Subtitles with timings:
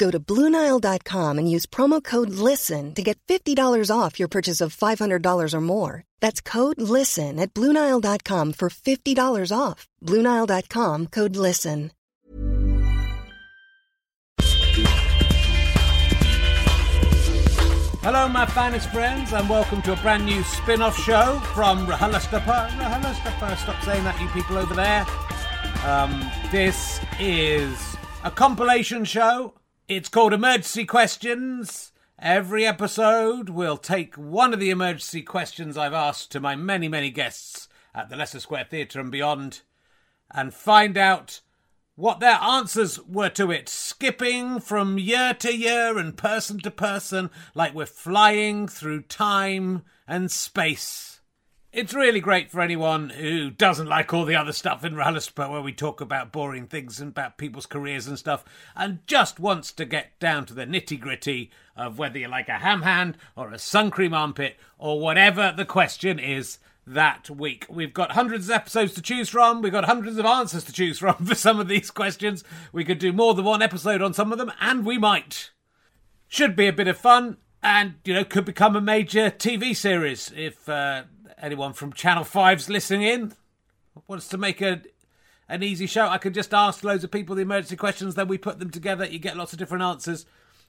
[0.00, 3.54] Go to Bluenile.com and use promo code LISTEN to get $50
[3.94, 6.04] off your purchase of $500 or more.
[6.20, 9.86] That's code LISTEN at Bluenile.com for $50 off.
[10.02, 11.90] Bluenile.com code LISTEN.
[18.02, 22.70] Hello, my finest friends, and welcome to a brand new spin off show from RHLSTP.
[22.70, 25.04] RHLSTP, stop saying that, you people over there.
[25.84, 27.76] Um, this is
[28.24, 29.52] a compilation show
[29.90, 31.90] it's called Emergency Questions.
[32.16, 37.10] Every episode we'll take one of the emergency questions I've asked to my many, many
[37.10, 39.62] guests at the Leicester Square Theatre and beyond
[40.30, 41.40] and find out
[41.96, 47.28] what their answers were to it, skipping from year to year and person to person
[47.56, 51.09] like we're flying through time and space.
[51.72, 55.60] It's really great for anyone who doesn't like all the other stuff in RHLSTP where
[55.60, 58.44] we talk about boring things and about people's careers and stuff
[58.74, 62.58] and just wants to get down to the nitty gritty of whether you like a
[62.58, 66.58] ham hand or a sun cream armpit or whatever the question is
[66.88, 67.66] that week.
[67.70, 69.62] We've got hundreds of episodes to choose from.
[69.62, 72.42] We've got hundreds of answers to choose from for some of these questions.
[72.72, 75.52] We could do more than one episode on some of them, and we might.
[76.26, 80.32] Should be a bit of fun, and you know, could become a major TV series
[80.36, 81.04] if uh,
[81.40, 83.32] anyone from Channel 5's listening in
[84.06, 84.82] wants to make a
[85.48, 88.38] an easy show, I could just ask loads of people the emergency questions, then we
[88.38, 90.24] put them together, you get lots of different answers,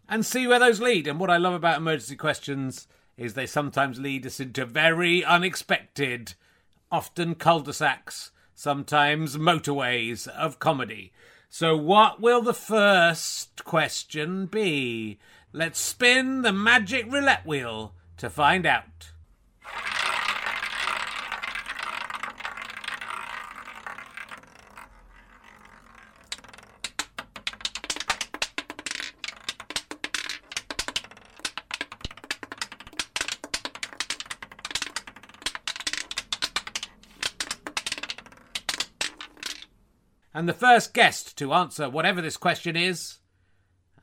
[0.09, 1.07] and see where those lead.
[1.07, 6.33] And what I love about emergency questions is they sometimes lead us into very unexpected,
[6.91, 11.13] often cul-de-sacs, sometimes motorways of comedy.
[11.47, 15.19] So, what will the first question be?
[15.53, 19.11] Let's spin the magic roulette wheel to find out.
[40.41, 43.19] And the first guest to answer whatever this question is,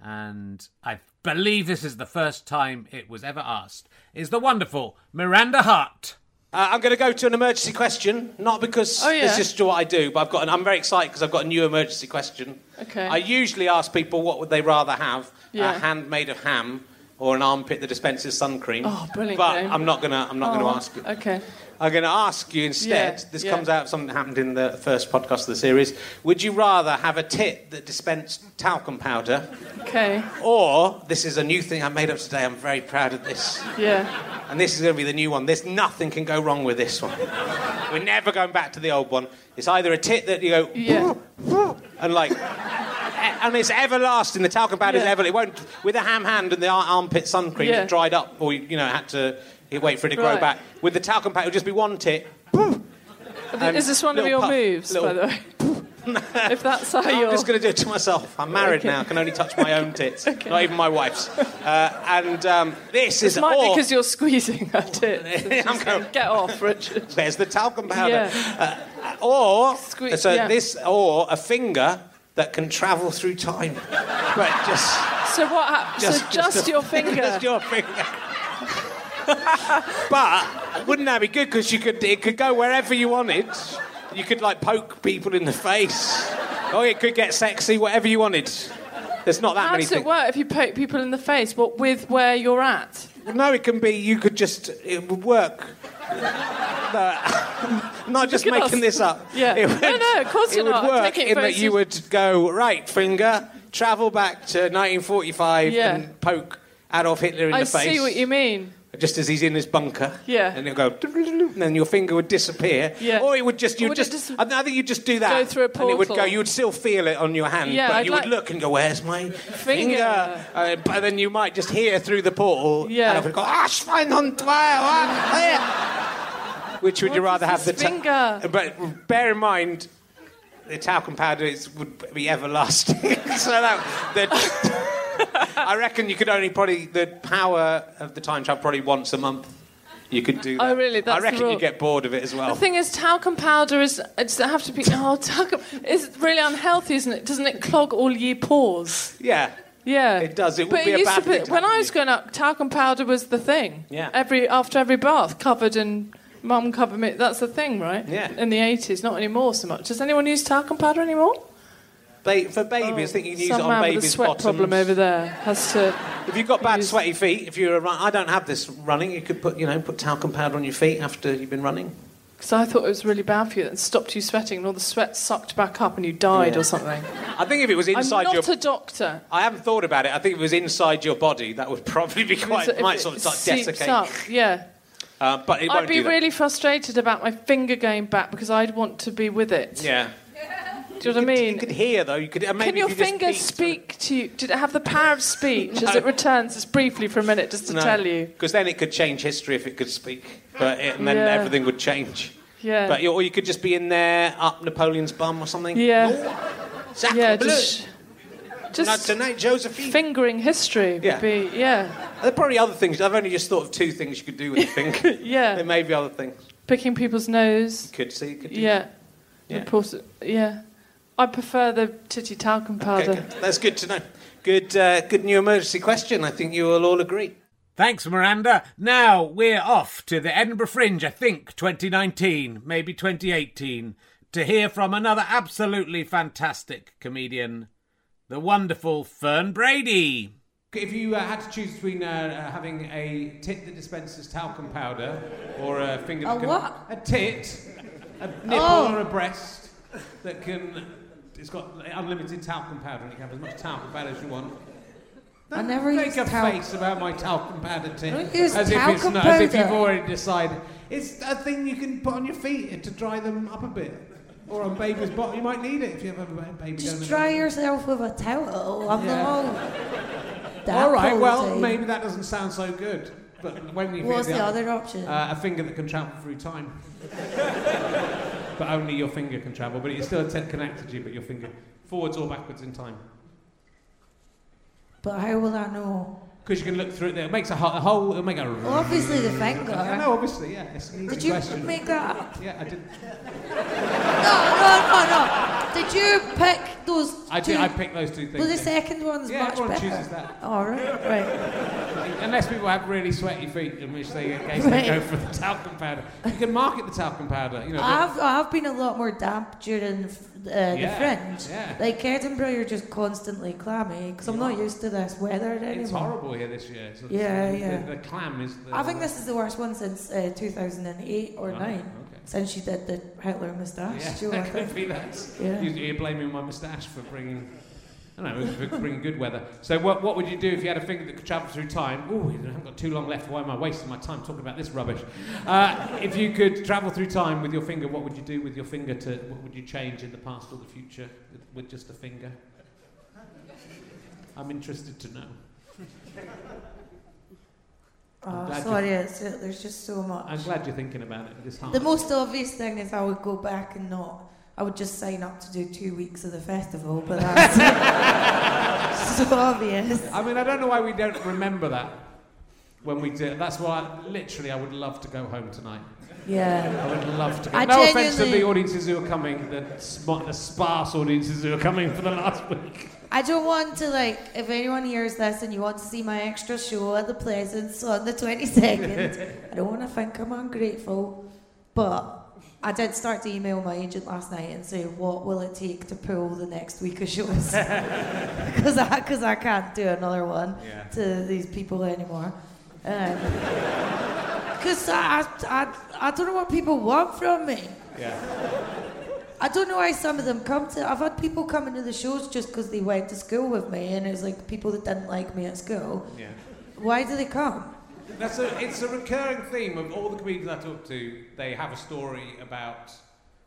[0.01, 4.97] and I believe this is the first time it was ever asked, is the wonderful
[5.13, 6.15] Miranda Hart.
[6.53, 9.25] Uh, I'm going to go to an emergency question, not because Oh, yeah.
[9.25, 10.45] it's just what I do, but I've got.
[10.45, 12.61] An, I'm very excited because I've got a new emergency question.
[12.83, 13.09] Okay.
[13.09, 15.75] I usually ask people what would they rather have: Yeah.
[15.75, 16.85] a hand made of ham
[17.19, 18.85] or an armpit that dispenses sun cream.
[18.87, 19.73] Oh, brilliant But game.
[19.73, 20.29] I'm not gonna.
[20.31, 21.03] I'm not Oh, going to ask you.
[21.05, 21.41] Okay.
[21.81, 23.19] I'm going to ask you instead.
[23.21, 23.51] Yeah, this yeah.
[23.53, 25.97] comes out of something that happened in the first podcast of the series.
[26.25, 29.49] Would you rather have a tit that dispensed talcum powder,
[29.83, 30.23] Okay.
[30.43, 32.45] or this is a new thing I made up today?
[32.45, 33.63] I'm very proud of this.
[33.79, 34.07] Yeah.
[34.51, 35.47] And this is going to be the new one.
[35.47, 37.17] There's nothing can go wrong with this one.
[37.93, 39.29] We're never going back to the old one.
[39.57, 41.15] It's either a tit that you go, Yeah.
[42.01, 42.33] and like,
[43.41, 44.43] and it's everlasting.
[44.43, 45.25] The talcum powder is ever.
[45.25, 47.69] It won't with a ham hand and the armpit sun cream.
[47.71, 47.83] Yeah.
[47.83, 49.39] It dried up, or you know had to
[49.71, 50.41] you wait for it to grow Right.
[50.41, 50.59] back.
[50.83, 52.27] With the talcum powder, it'll just be one tit.
[52.55, 55.41] And Is this one of little your puff, moves, by little- the way?
[56.53, 57.25] if that's how you're.
[57.27, 58.39] I'm just going to do it to myself.
[58.39, 58.89] I'm married Okay.
[58.89, 59.01] now.
[59.01, 61.29] I can only touch my own tits, not even my wife's.
[61.29, 65.67] Uh, and um, this is This might be or- because you're squeezing at it.
[65.67, 66.07] I'm going.
[66.13, 67.09] Get off, Richard.
[67.11, 68.31] There's the talcum powder.
[68.59, 68.77] Uh,
[69.21, 70.47] or Sque- so yeah.
[70.49, 72.01] this, or a finger
[72.37, 73.75] that can travel through time.
[73.91, 76.03] but just, So what happens?
[76.05, 77.17] just, so just, a- your finger.
[77.17, 78.07] just your finger.
[80.11, 81.47] But wouldn't that be good?
[81.47, 83.47] Because you could, it could go wherever you wanted.
[84.15, 86.31] You could like poke people in the face.
[86.73, 88.51] Oh, it could get sexy, whatever you wanted.
[89.25, 90.07] There's not that How many does it things.
[90.07, 91.57] work if you poke people in the face?
[91.57, 93.07] What with where you're at?
[93.35, 93.91] No, it can be.
[93.91, 94.71] You could just.
[94.85, 95.67] It would work.
[96.11, 97.83] No, I'm
[98.13, 99.27] not just making this up.
[99.35, 99.55] Yeah.
[99.55, 100.85] It No, no, of course it you're would not.
[100.85, 105.95] Work it in that you would go right finger, travel back to 1945 Yeah.
[105.97, 106.59] and poke
[106.93, 107.75] Adolf Hitler in I the face.
[107.83, 108.73] I see what you mean.
[108.97, 110.19] Just as he's in his bunker.
[110.27, 110.55] Yeah.
[110.57, 110.89] And he'll go.
[111.03, 112.95] And then your finger would disappear.
[113.01, 113.21] Yeah.
[113.21, 113.81] Or it would just.
[113.83, 115.29] You would just, I think you'd just do that.
[115.31, 115.91] Go through a portal.
[115.91, 116.25] And it would go.
[116.25, 117.73] You would still feel it on your hand.
[117.73, 119.97] Yeah, But I'd you like- would look and go, "Where's my Finger.
[119.97, 122.91] finger?" Uh, but then you might just hear through the portal.
[122.91, 123.11] Yeah.
[123.11, 123.43] And it would go.
[123.45, 126.79] Ah, Schwein und zwei.
[126.81, 128.41] Which would you rather have the finger?
[128.51, 129.89] But bear in mind,
[130.69, 132.97] the talcum powder is, would be everlasting.
[133.37, 134.29] so that, the,
[135.57, 139.19] I reckon you could only probably the power of the time travel probably once a
[139.19, 139.55] month.
[140.11, 140.73] You could do oh, that.
[140.73, 141.01] Oh, really?
[141.03, 142.55] That's I reckon you get bored of it as well.
[142.55, 144.01] The thing is, talcum powder is.
[144.17, 144.83] Does it have to be?
[144.89, 147.27] Oh, talcum is really unhealthy, isn't it?
[147.27, 149.17] Doesn't it clog all your pores?
[149.21, 149.51] yeah.
[149.85, 150.59] Yeah, It does.
[150.59, 152.09] It would but be it a used bad to be, thing when I was growing
[152.09, 152.31] up.
[152.31, 153.87] Talcum powder was the thing.
[153.89, 154.11] Yeah.
[154.13, 156.13] Every after every bath, covered in
[156.43, 157.11] mum covered me.
[157.11, 158.07] That's the thing, right?
[158.09, 158.31] Yeah.
[158.33, 159.89] In the eighties, not anymore so much.
[159.89, 161.35] Does anyone use talcum powder anymore?
[162.25, 164.27] Ba- for babies, I think you can use it on man with a babies' sweat
[164.29, 164.43] bottoms.
[164.45, 165.95] problem over there has to.
[166.27, 168.69] If you've got bad use- sweaty feet, if you're a run, I don't have this
[168.69, 169.13] running.
[169.13, 171.95] You could put, you know, put talcum powder on your feet after you've been running.
[172.37, 173.67] Because I thought it was really bad for you.
[173.67, 176.61] and stopped you sweating, and all the sweat sucked back up, and you died Yeah.
[176.61, 177.03] or something.
[177.37, 179.23] I think if it was inside I'm not your, a doctor.
[179.33, 180.15] I haven't thought about it.
[180.15, 183.01] I think if it was inside your body, that would probably be quite, If might
[183.01, 183.89] sort of seeps desiccate.
[183.89, 184.65] up, Yeah.
[185.21, 189.01] Uh, but it I'd be really frustrated about my finger going back because I'd want
[189.01, 189.83] to be with it.
[189.83, 190.11] Yeah.
[191.01, 191.59] Do you know what I You mean?
[191.61, 192.17] could hear though.
[192.17, 192.45] You could.
[192.45, 194.29] uh, Maybe Can your you finger speak to you?
[194.29, 197.51] Did it have the power of speech as it returns just briefly for a minute
[197.53, 198.27] just to through- tell you?
[198.27, 200.25] Because then it could change history if it could speak,
[200.59, 201.27] but it, and then Yeah.
[201.27, 202.33] everything would change.
[202.63, 202.89] Yeah.
[202.89, 205.77] But you- or you could just be in there up Napoleon's bum or something.
[205.77, 206.37] yeah.
[206.95, 207.37] Sacre Yeah.
[208.79, 209.93] Just, Not tonight, Josephine.
[209.93, 211.21] fingering history would Yeah.
[211.21, 211.91] be, yeah.
[212.23, 213.01] There are probably other things.
[213.01, 215.11] I've only just thought of two things you could do with a finger.
[215.23, 215.55] Yeah.
[215.57, 216.35] there may be other things.
[216.67, 217.91] Picking people's nose.
[217.93, 218.35] Could see.
[218.35, 218.61] Could do.
[218.61, 218.87] Yeah.
[219.49, 219.59] Yeah.
[219.61, 220.63] Report yeah.
[221.19, 223.11] I prefer the titty talcum powder.
[223.13, 223.31] Okay, good.
[223.41, 223.99] That's good to know.
[224.43, 226.25] Good, uh, good new emergency question.
[226.25, 227.35] I think you will all agree.
[227.77, 228.63] Thanks, Miranda.
[228.77, 233.95] Now we're off to the Edinburgh Fringe, I think 2019, maybe 2018,
[234.33, 237.69] to hear from another absolutely fantastic comedian,
[238.29, 240.35] the wonderful Fern Brady.
[240.75, 242.07] If you uh, had to choose between uh,
[242.47, 245.23] uh, having a tit that dispenses talcum powder
[245.61, 246.87] or a finger that A can, what?
[246.91, 247.59] a tit,
[248.21, 248.95] a nipple Oh.
[248.95, 249.71] or a breast
[250.23, 250.85] that can,
[251.39, 254.29] it's got unlimited talcum powder and you can have as much talcum powder as you
[254.29, 254.53] want.
[255.51, 258.13] I never Make used a talc- face about my talcum powder tit.
[258.13, 260.61] I don't use as if it's talcum not, as if you've already decided.
[260.91, 263.95] It's a thing you can put on your feet to dry them up a bit.
[264.49, 265.37] Or on baby's bottom.
[265.37, 268.89] You might need it if you have a baby Just dry yourself with a towel.
[268.89, 269.23] I'm Yeah.
[269.23, 269.55] not
[270.67, 273.11] that All right, well, maybe that doesn't sound so good.
[273.43, 275.07] But when you What's hear the other option?
[275.07, 276.73] Uh, a finger that can travel through time.
[278.59, 279.81] but only your finger can travel.
[279.81, 281.49] But it's still a tent connected to you, but your finger
[281.87, 282.97] forwards or backwards in time.
[285.03, 286.21] but how will I know?
[286.45, 287.15] Because you can look through it.
[287.15, 287.27] There.
[287.27, 288.11] It makes a, ho- a hole.
[288.13, 288.45] It'll make a.
[288.45, 289.73] Well, obviously the finger.
[289.75, 290.65] I know, obviously, yeah.
[290.75, 291.67] It's an easy Did you question.
[291.67, 292.43] make that up?
[292.43, 292.81] Yeah, I did.
[294.29, 295.75] No, no, no, no.
[295.75, 297.15] Did you pick those?
[297.31, 297.53] I two?
[297.53, 297.61] did.
[297.61, 298.39] I picked those two things.
[298.39, 299.89] Well, the second one's Yeah, much everyone better.
[299.89, 300.37] chooses that.
[300.43, 302.15] All right, right.
[302.23, 304.83] Unless people have really sweaty feet, in which they, in case Right.
[304.85, 306.03] they go for the talcum powder.
[306.27, 307.65] You can market the talcum powder.
[307.67, 310.09] You know, I've I've been a lot more damp during uh,
[310.45, 311.47] the Yeah, fringe.
[311.49, 311.77] yeah.
[311.79, 315.83] Like Edinburgh, you're just constantly clammy because I'm not used to this weather anymore.
[315.83, 316.93] it's horrible here this year.
[316.99, 317.77] So Yeah, the, yeah.
[317.83, 318.57] The, the clam is.
[318.57, 321.71] The, I think this is the worst one since uh, 2008 or Right, 9.
[321.79, 321.85] okay.
[322.25, 324.03] Since she did the Hitler moustache.
[324.05, 325.29] Yeah, You're like could be that.
[325.41, 325.61] Yeah.
[325.61, 327.51] You, you're blaming my moustache for bringing.
[328.17, 329.45] I don't know, for bringing good weather.
[329.63, 331.69] So, what, what would you do if you had a finger that could travel through
[331.69, 332.03] time?
[332.11, 333.31] Oh, I haven't got too long left.
[333.31, 335.01] Why am I wasting my time talking about this rubbish?
[335.47, 338.57] Uh, if you could travel through time with your finger, what would you do with
[338.57, 338.95] your finger?
[338.95, 341.95] To what would you change in the past or the future with, with just a
[341.95, 342.33] finger?
[344.37, 345.27] I'm interested to know.
[348.25, 350.27] Oh, sorry, it's, there's just so much.
[350.29, 351.73] I'm glad you're thinking about it this hard.
[351.73, 354.25] The most obvious thing is I would go back and not.
[354.57, 357.57] I would just sign up to do two weeks of the festival, but that's
[359.29, 360.05] so obvious.
[360.13, 361.93] I mean, I don't know why we don't remember that
[362.83, 363.39] when we did.
[363.39, 365.83] That's why, literally, I would love to go home tonight.
[366.27, 366.85] Yeah.
[366.85, 367.57] I would love to go.
[367.59, 371.55] I no offense to the audiences who are coming, the, sm- the sparse audiences who
[371.55, 372.91] are coming for the last week.
[373.11, 374.19] I don't want to like.
[374.35, 377.83] If anyone hears this and you want to see my extra show at the Pleasance
[377.83, 381.25] on the 22nd, I don't want to think I'm ungrateful,
[381.75, 382.15] but
[382.63, 385.87] I did start to email my agent last night and say, what will it take
[385.89, 387.55] to pull the next week of shows?
[388.59, 390.83] Because I, cause I can't do another one Yeah.
[390.99, 392.33] to these people anymore.
[392.85, 393.15] Um,
[394.57, 397.63] because I, I, I don't know what people want from me.
[397.99, 398.19] Yeah.
[399.41, 400.89] I don't know why some of them come to.
[400.91, 403.95] I've had people come into the shows just because they went to school with me,
[403.95, 406.07] and it's like people that didn't like me at school.
[406.19, 406.29] Yeah.
[406.77, 407.75] Why do they come?
[408.19, 411.25] That's a, it's a recurring theme of all the comedians I talk to.
[411.37, 412.91] They have a story about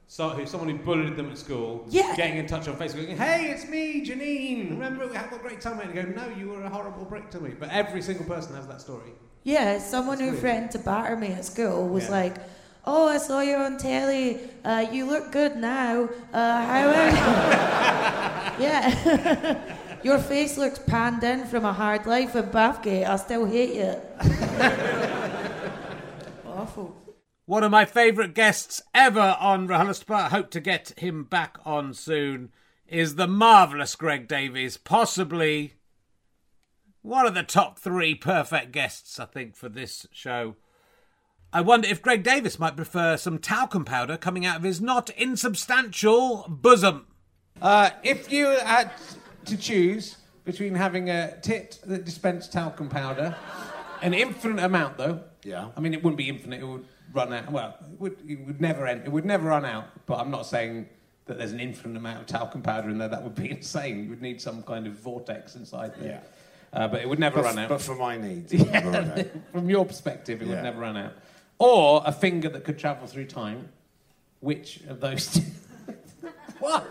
[0.08, 2.14] so, who, someone who bullied them at school, Yeah.
[2.16, 4.70] getting in touch on Facebook, going, "Hey, it's me, Janine.
[4.72, 7.30] Remember we had a great time." And they go, "No, you were a horrible prick
[7.32, 9.12] to me." But every single person has that story.
[9.44, 10.40] Yeah, someone who weird.
[10.40, 12.12] threatened to batter me at school was Yeah.
[12.12, 12.36] like,
[12.86, 14.40] "Oh, I saw you on telly.
[14.64, 16.10] Uh, you look good now.
[16.34, 17.16] Uh, how are you?"
[18.64, 19.56] yeah.
[20.04, 23.08] Your face looks panned in from a hard life in Bathgate.
[23.08, 24.02] I still hate you.
[26.48, 26.96] Awful.
[27.46, 31.94] One of my favourite guests ever on RHLSTP, I hope to get him back on
[31.94, 32.50] soon,
[32.88, 34.78] is the marvellous Greg Davies.
[34.78, 35.76] Possibly
[37.04, 40.56] one of the top three perfect guests, I think, for this show.
[41.54, 45.10] I wonder if Greg Davies might prefer some talcum powder coming out of his not
[45.12, 47.08] insubstantial bosom.
[47.62, 48.92] Uh, if you had
[49.46, 53.36] to choose between having a tit that dispensed talcum powder,
[54.02, 55.22] an infinite amount though.
[55.44, 55.70] Yeah.
[55.76, 56.62] I mean, it wouldn't be infinite.
[56.62, 57.52] It would run out.
[57.52, 59.02] Well, it would, it would never end.
[59.06, 59.86] It would never run out.
[60.06, 60.88] But I'm not saying
[61.26, 63.10] that there's an infinite amount of talcum powder in there.
[63.10, 64.04] That would be insane.
[64.04, 66.22] You would need some kind of vortex inside there.
[66.74, 67.70] Uh, but it would never But, run out.
[67.70, 69.26] but for my needs, it would never run out.
[69.52, 71.14] From your perspective, it would never run out.
[71.62, 73.70] Or a finger that could travel through time.
[74.40, 75.44] Which of those two?
[76.60, 76.84] what?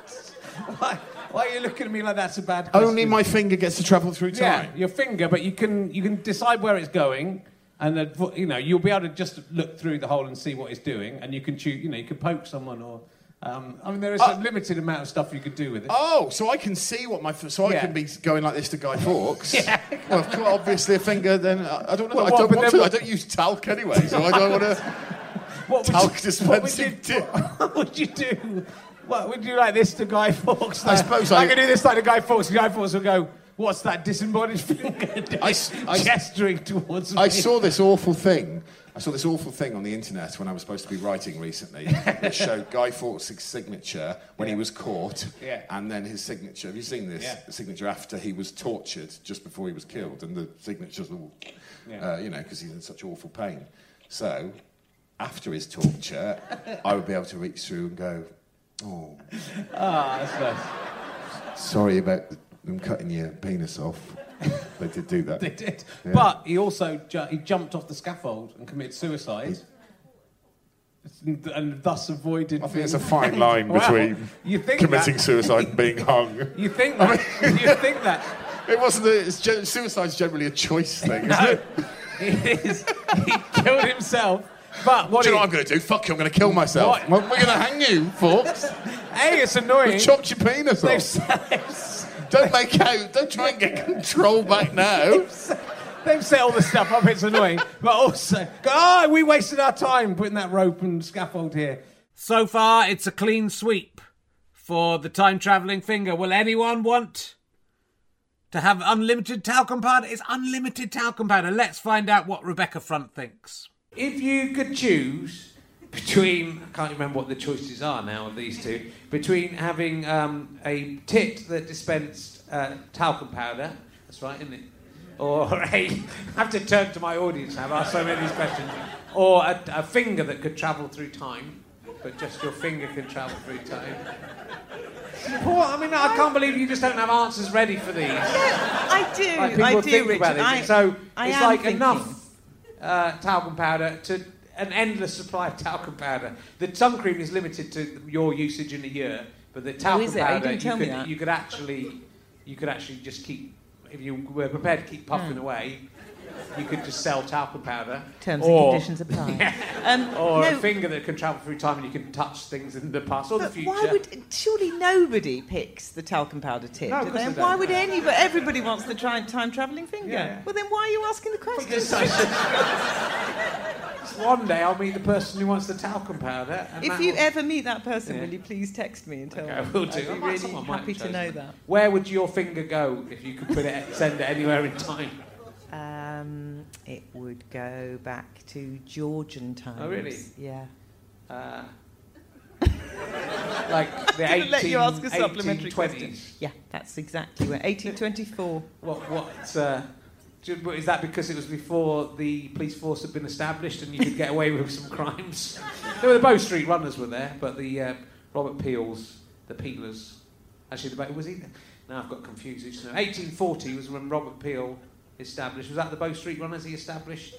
[0.79, 0.97] Why,
[1.33, 2.89] why are you looking at me like that's a bad question?
[2.89, 4.41] Only my finger gets to travel through time.
[4.43, 7.43] Yeah, your finger, but you can you can decide where it's going,
[7.81, 10.55] and the, you know you'll be able to just look through the hole and see
[10.55, 11.83] what it's doing, and you can choose.
[11.83, 13.01] You know, you can poke someone, or
[13.43, 15.85] um, I mean, there is Uh, a limited amount of stuff you could do with
[15.85, 15.91] it.
[15.93, 17.81] Oh, so I can see what my so I Yeah.
[17.81, 19.55] can be going like this to Guy Fawkes.
[19.65, 19.80] Yeah.
[20.09, 21.39] Well, of course, obviously a finger.
[21.39, 22.17] Then I don't know.
[22.17, 22.79] Well, I don't but want to.
[22.79, 24.75] what- I don't use talc anyway, so I don't want to.
[25.69, 27.21] what would talc you, dispensing what would, you,
[27.59, 28.67] what would you do?
[29.07, 30.85] What would you like this to Guy Fawkes?
[30.87, 32.51] I suppose I I- could do this like to Guy Fawkes.
[32.51, 33.29] Guy Fawkes will go.
[33.61, 34.91] What's that disembodied finger
[35.21, 35.43] doing?
[35.43, 35.53] I
[35.87, 37.21] I gesturing towards me?
[37.21, 38.63] I saw this awful thing.
[38.97, 41.39] I saw this awful thing on the internet when I was supposed to be writing
[41.39, 41.85] recently.
[42.23, 45.61] It showed Guy Fawkes' signature when he was caught, Yeah.
[45.69, 46.69] and then his signature.
[46.69, 47.23] Have you seen this?
[47.23, 47.37] Yeah.
[47.45, 51.31] The signature after he was tortured, just before he was killed, and the signature's all,
[51.87, 52.15] Yeah.
[52.15, 53.67] uh, you know, because he's in such awful pain.
[54.09, 54.53] So,
[55.19, 56.41] after his torture,
[56.85, 58.25] I would be able to reach through and go,
[58.85, 59.19] "Oh,
[59.75, 61.61] Ah, that's nice.
[61.61, 62.23] sorry about
[62.65, 63.99] them cutting your penis off."
[64.79, 65.41] they did do that.
[65.41, 65.85] They did.
[66.05, 66.13] Yeah.
[66.13, 69.59] But he also ju- he jumped off the scaffold and committed suicide.
[71.25, 72.63] And thus avoided.
[72.63, 75.97] I think it's a fine line Well, between you think committing that, suicide and being
[76.13, 76.37] hung.
[76.57, 77.19] You think that?
[77.43, 78.23] you think that?
[78.69, 79.07] It wasn't.
[79.07, 81.65] A, it's gen- suicide's generally a choice thing, isn't No, it?
[82.21, 82.85] it is.
[83.25, 84.45] He killed himself.
[84.85, 85.23] But what?
[85.23, 85.81] Do you know what I'm going to do?
[85.81, 86.15] Fuck you!
[86.15, 86.89] I'm going to kill myself.
[87.01, 87.09] What?
[87.09, 88.69] Well, we're going to hang you, folks.
[89.15, 89.93] hey, it's annoying.
[89.93, 92.00] We've chopped your penis off.
[92.31, 93.13] Set, Don't make out.
[93.13, 95.11] Don't try and get control back now.
[96.05, 97.05] they've set all the stuff up.
[97.07, 97.61] It's annoying.
[97.81, 101.83] But also, oh, we wasted our time putting that rope and scaffold here.
[102.15, 104.01] So far, it's a clean sweep
[104.53, 106.15] for the time traveling finger.
[106.15, 107.37] Will anyone want
[108.51, 110.07] to have unlimited talcum powder?
[110.09, 111.51] It's unlimited talcum powder.
[111.51, 113.69] Let's find out what Rebecca Front thinks.
[113.97, 115.50] If you could choose
[115.91, 120.59] between, I can't remember what the choices are now of these two, between having um,
[120.65, 123.73] a tit that dispensed uh, talcum powder,
[124.07, 124.61] that's right, isn't it?
[125.19, 126.03] Or a, I
[126.37, 128.71] have to turn to my audience now, I've asked so many of these questions.
[129.15, 131.63] Or a, a finger that could travel through time,
[132.03, 133.95] but just your finger can travel through time.
[135.43, 138.11] Paul, I mean, I can't believe you just don't have answers ready for these.
[138.11, 139.37] I do.
[139.37, 140.17] Like I do, think Richard.
[140.17, 140.43] about it.
[140.43, 141.77] I, so I it's like thinking.
[141.77, 142.27] enough
[142.81, 144.25] uh, talcum powder to
[144.61, 146.37] an endless supply of talcum powder.
[146.59, 150.05] The sun cream is limited to your usage in a year, but the talcum Oh,
[150.05, 150.17] is?
[150.17, 152.01] Oh, powder you could you could actually
[152.45, 153.55] you could actually just keep
[153.91, 155.39] if you were prepared to keep puffing Hmm.
[155.39, 155.79] away.
[156.59, 158.03] You could just sell talcum powder.
[158.21, 159.55] Terms or, and conditions apply.
[159.83, 162.93] Um, Or a finger that can travel through time and you can touch things in
[162.93, 163.71] the past or the future.
[163.71, 166.91] why would surely nobody picks the talcum powder tip?
[166.91, 167.11] No, they?
[167.13, 167.45] they And don't.
[167.45, 168.15] why would anybody?
[168.19, 170.13] Everybody wants the time time traveling finger.
[170.13, 170.43] Yeah.
[170.45, 171.81] Well, then why are you asking the question?
[171.97, 172.07] I
[174.25, 176.67] One day I'll meet the person who wants the talcum powder.
[176.75, 178.23] and If you will- ever meet that person, Yeah.
[178.23, 179.71] will you please text me and tell Okay, I me?
[179.73, 179.99] will do.
[180.01, 181.35] I'd be really someone might have happy to know that.
[181.35, 181.55] that.
[181.67, 185.11] Where would your finger go if you could put it, send it anywhere in time?
[186.21, 189.81] Um, it would go back to Georgian times.
[189.81, 190.17] Oh, really?
[190.37, 190.67] Yeah.
[191.29, 191.63] Uh,
[193.71, 195.75] like the Gonna let you ask a supplementary 1820s.
[195.75, 196.15] question.
[196.41, 197.61] Yeah, that's exactly where.
[197.61, 198.63] 1824.
[198.81, 199.11] What?
[199.11, 199.57] What?
[199.57, 199.83] Uh,
[200.47, 204.17] is that because it was before the police force had been established and you could
[204.17, 205.59] get away with some crimes?
[206.01, 207.95] There were the Bow Street Runners were there, but the uh,
[208.35, 210.17] Robert Peels, the Peelers.
[210.73, 211.43] Actually, the, was he?
[211.89, 212.65] Now I've got confused.
[212.85, 214.79] No- 1840 was when Robert Peel
[215.21, 215.69] established.
[215.69, 217.35] Was that the Bow Street Runners he established?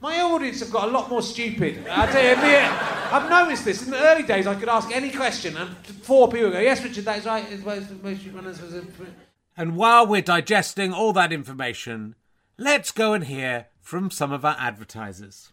[0.00, 1.86] My audience have got a lot more stupid.
[1.88, 2.36] I tell you,
[3.12, 3.82] I've noticed this.
[3.84, 7.06] In the early days, I could ask any question, and four people go, "Yes, Richard,
[7.06, 7.46] that is right.
[9.56, 12.14] And while we're digesting all that information,
[12.58, 15.52] let's go and hear from some of our advertisers.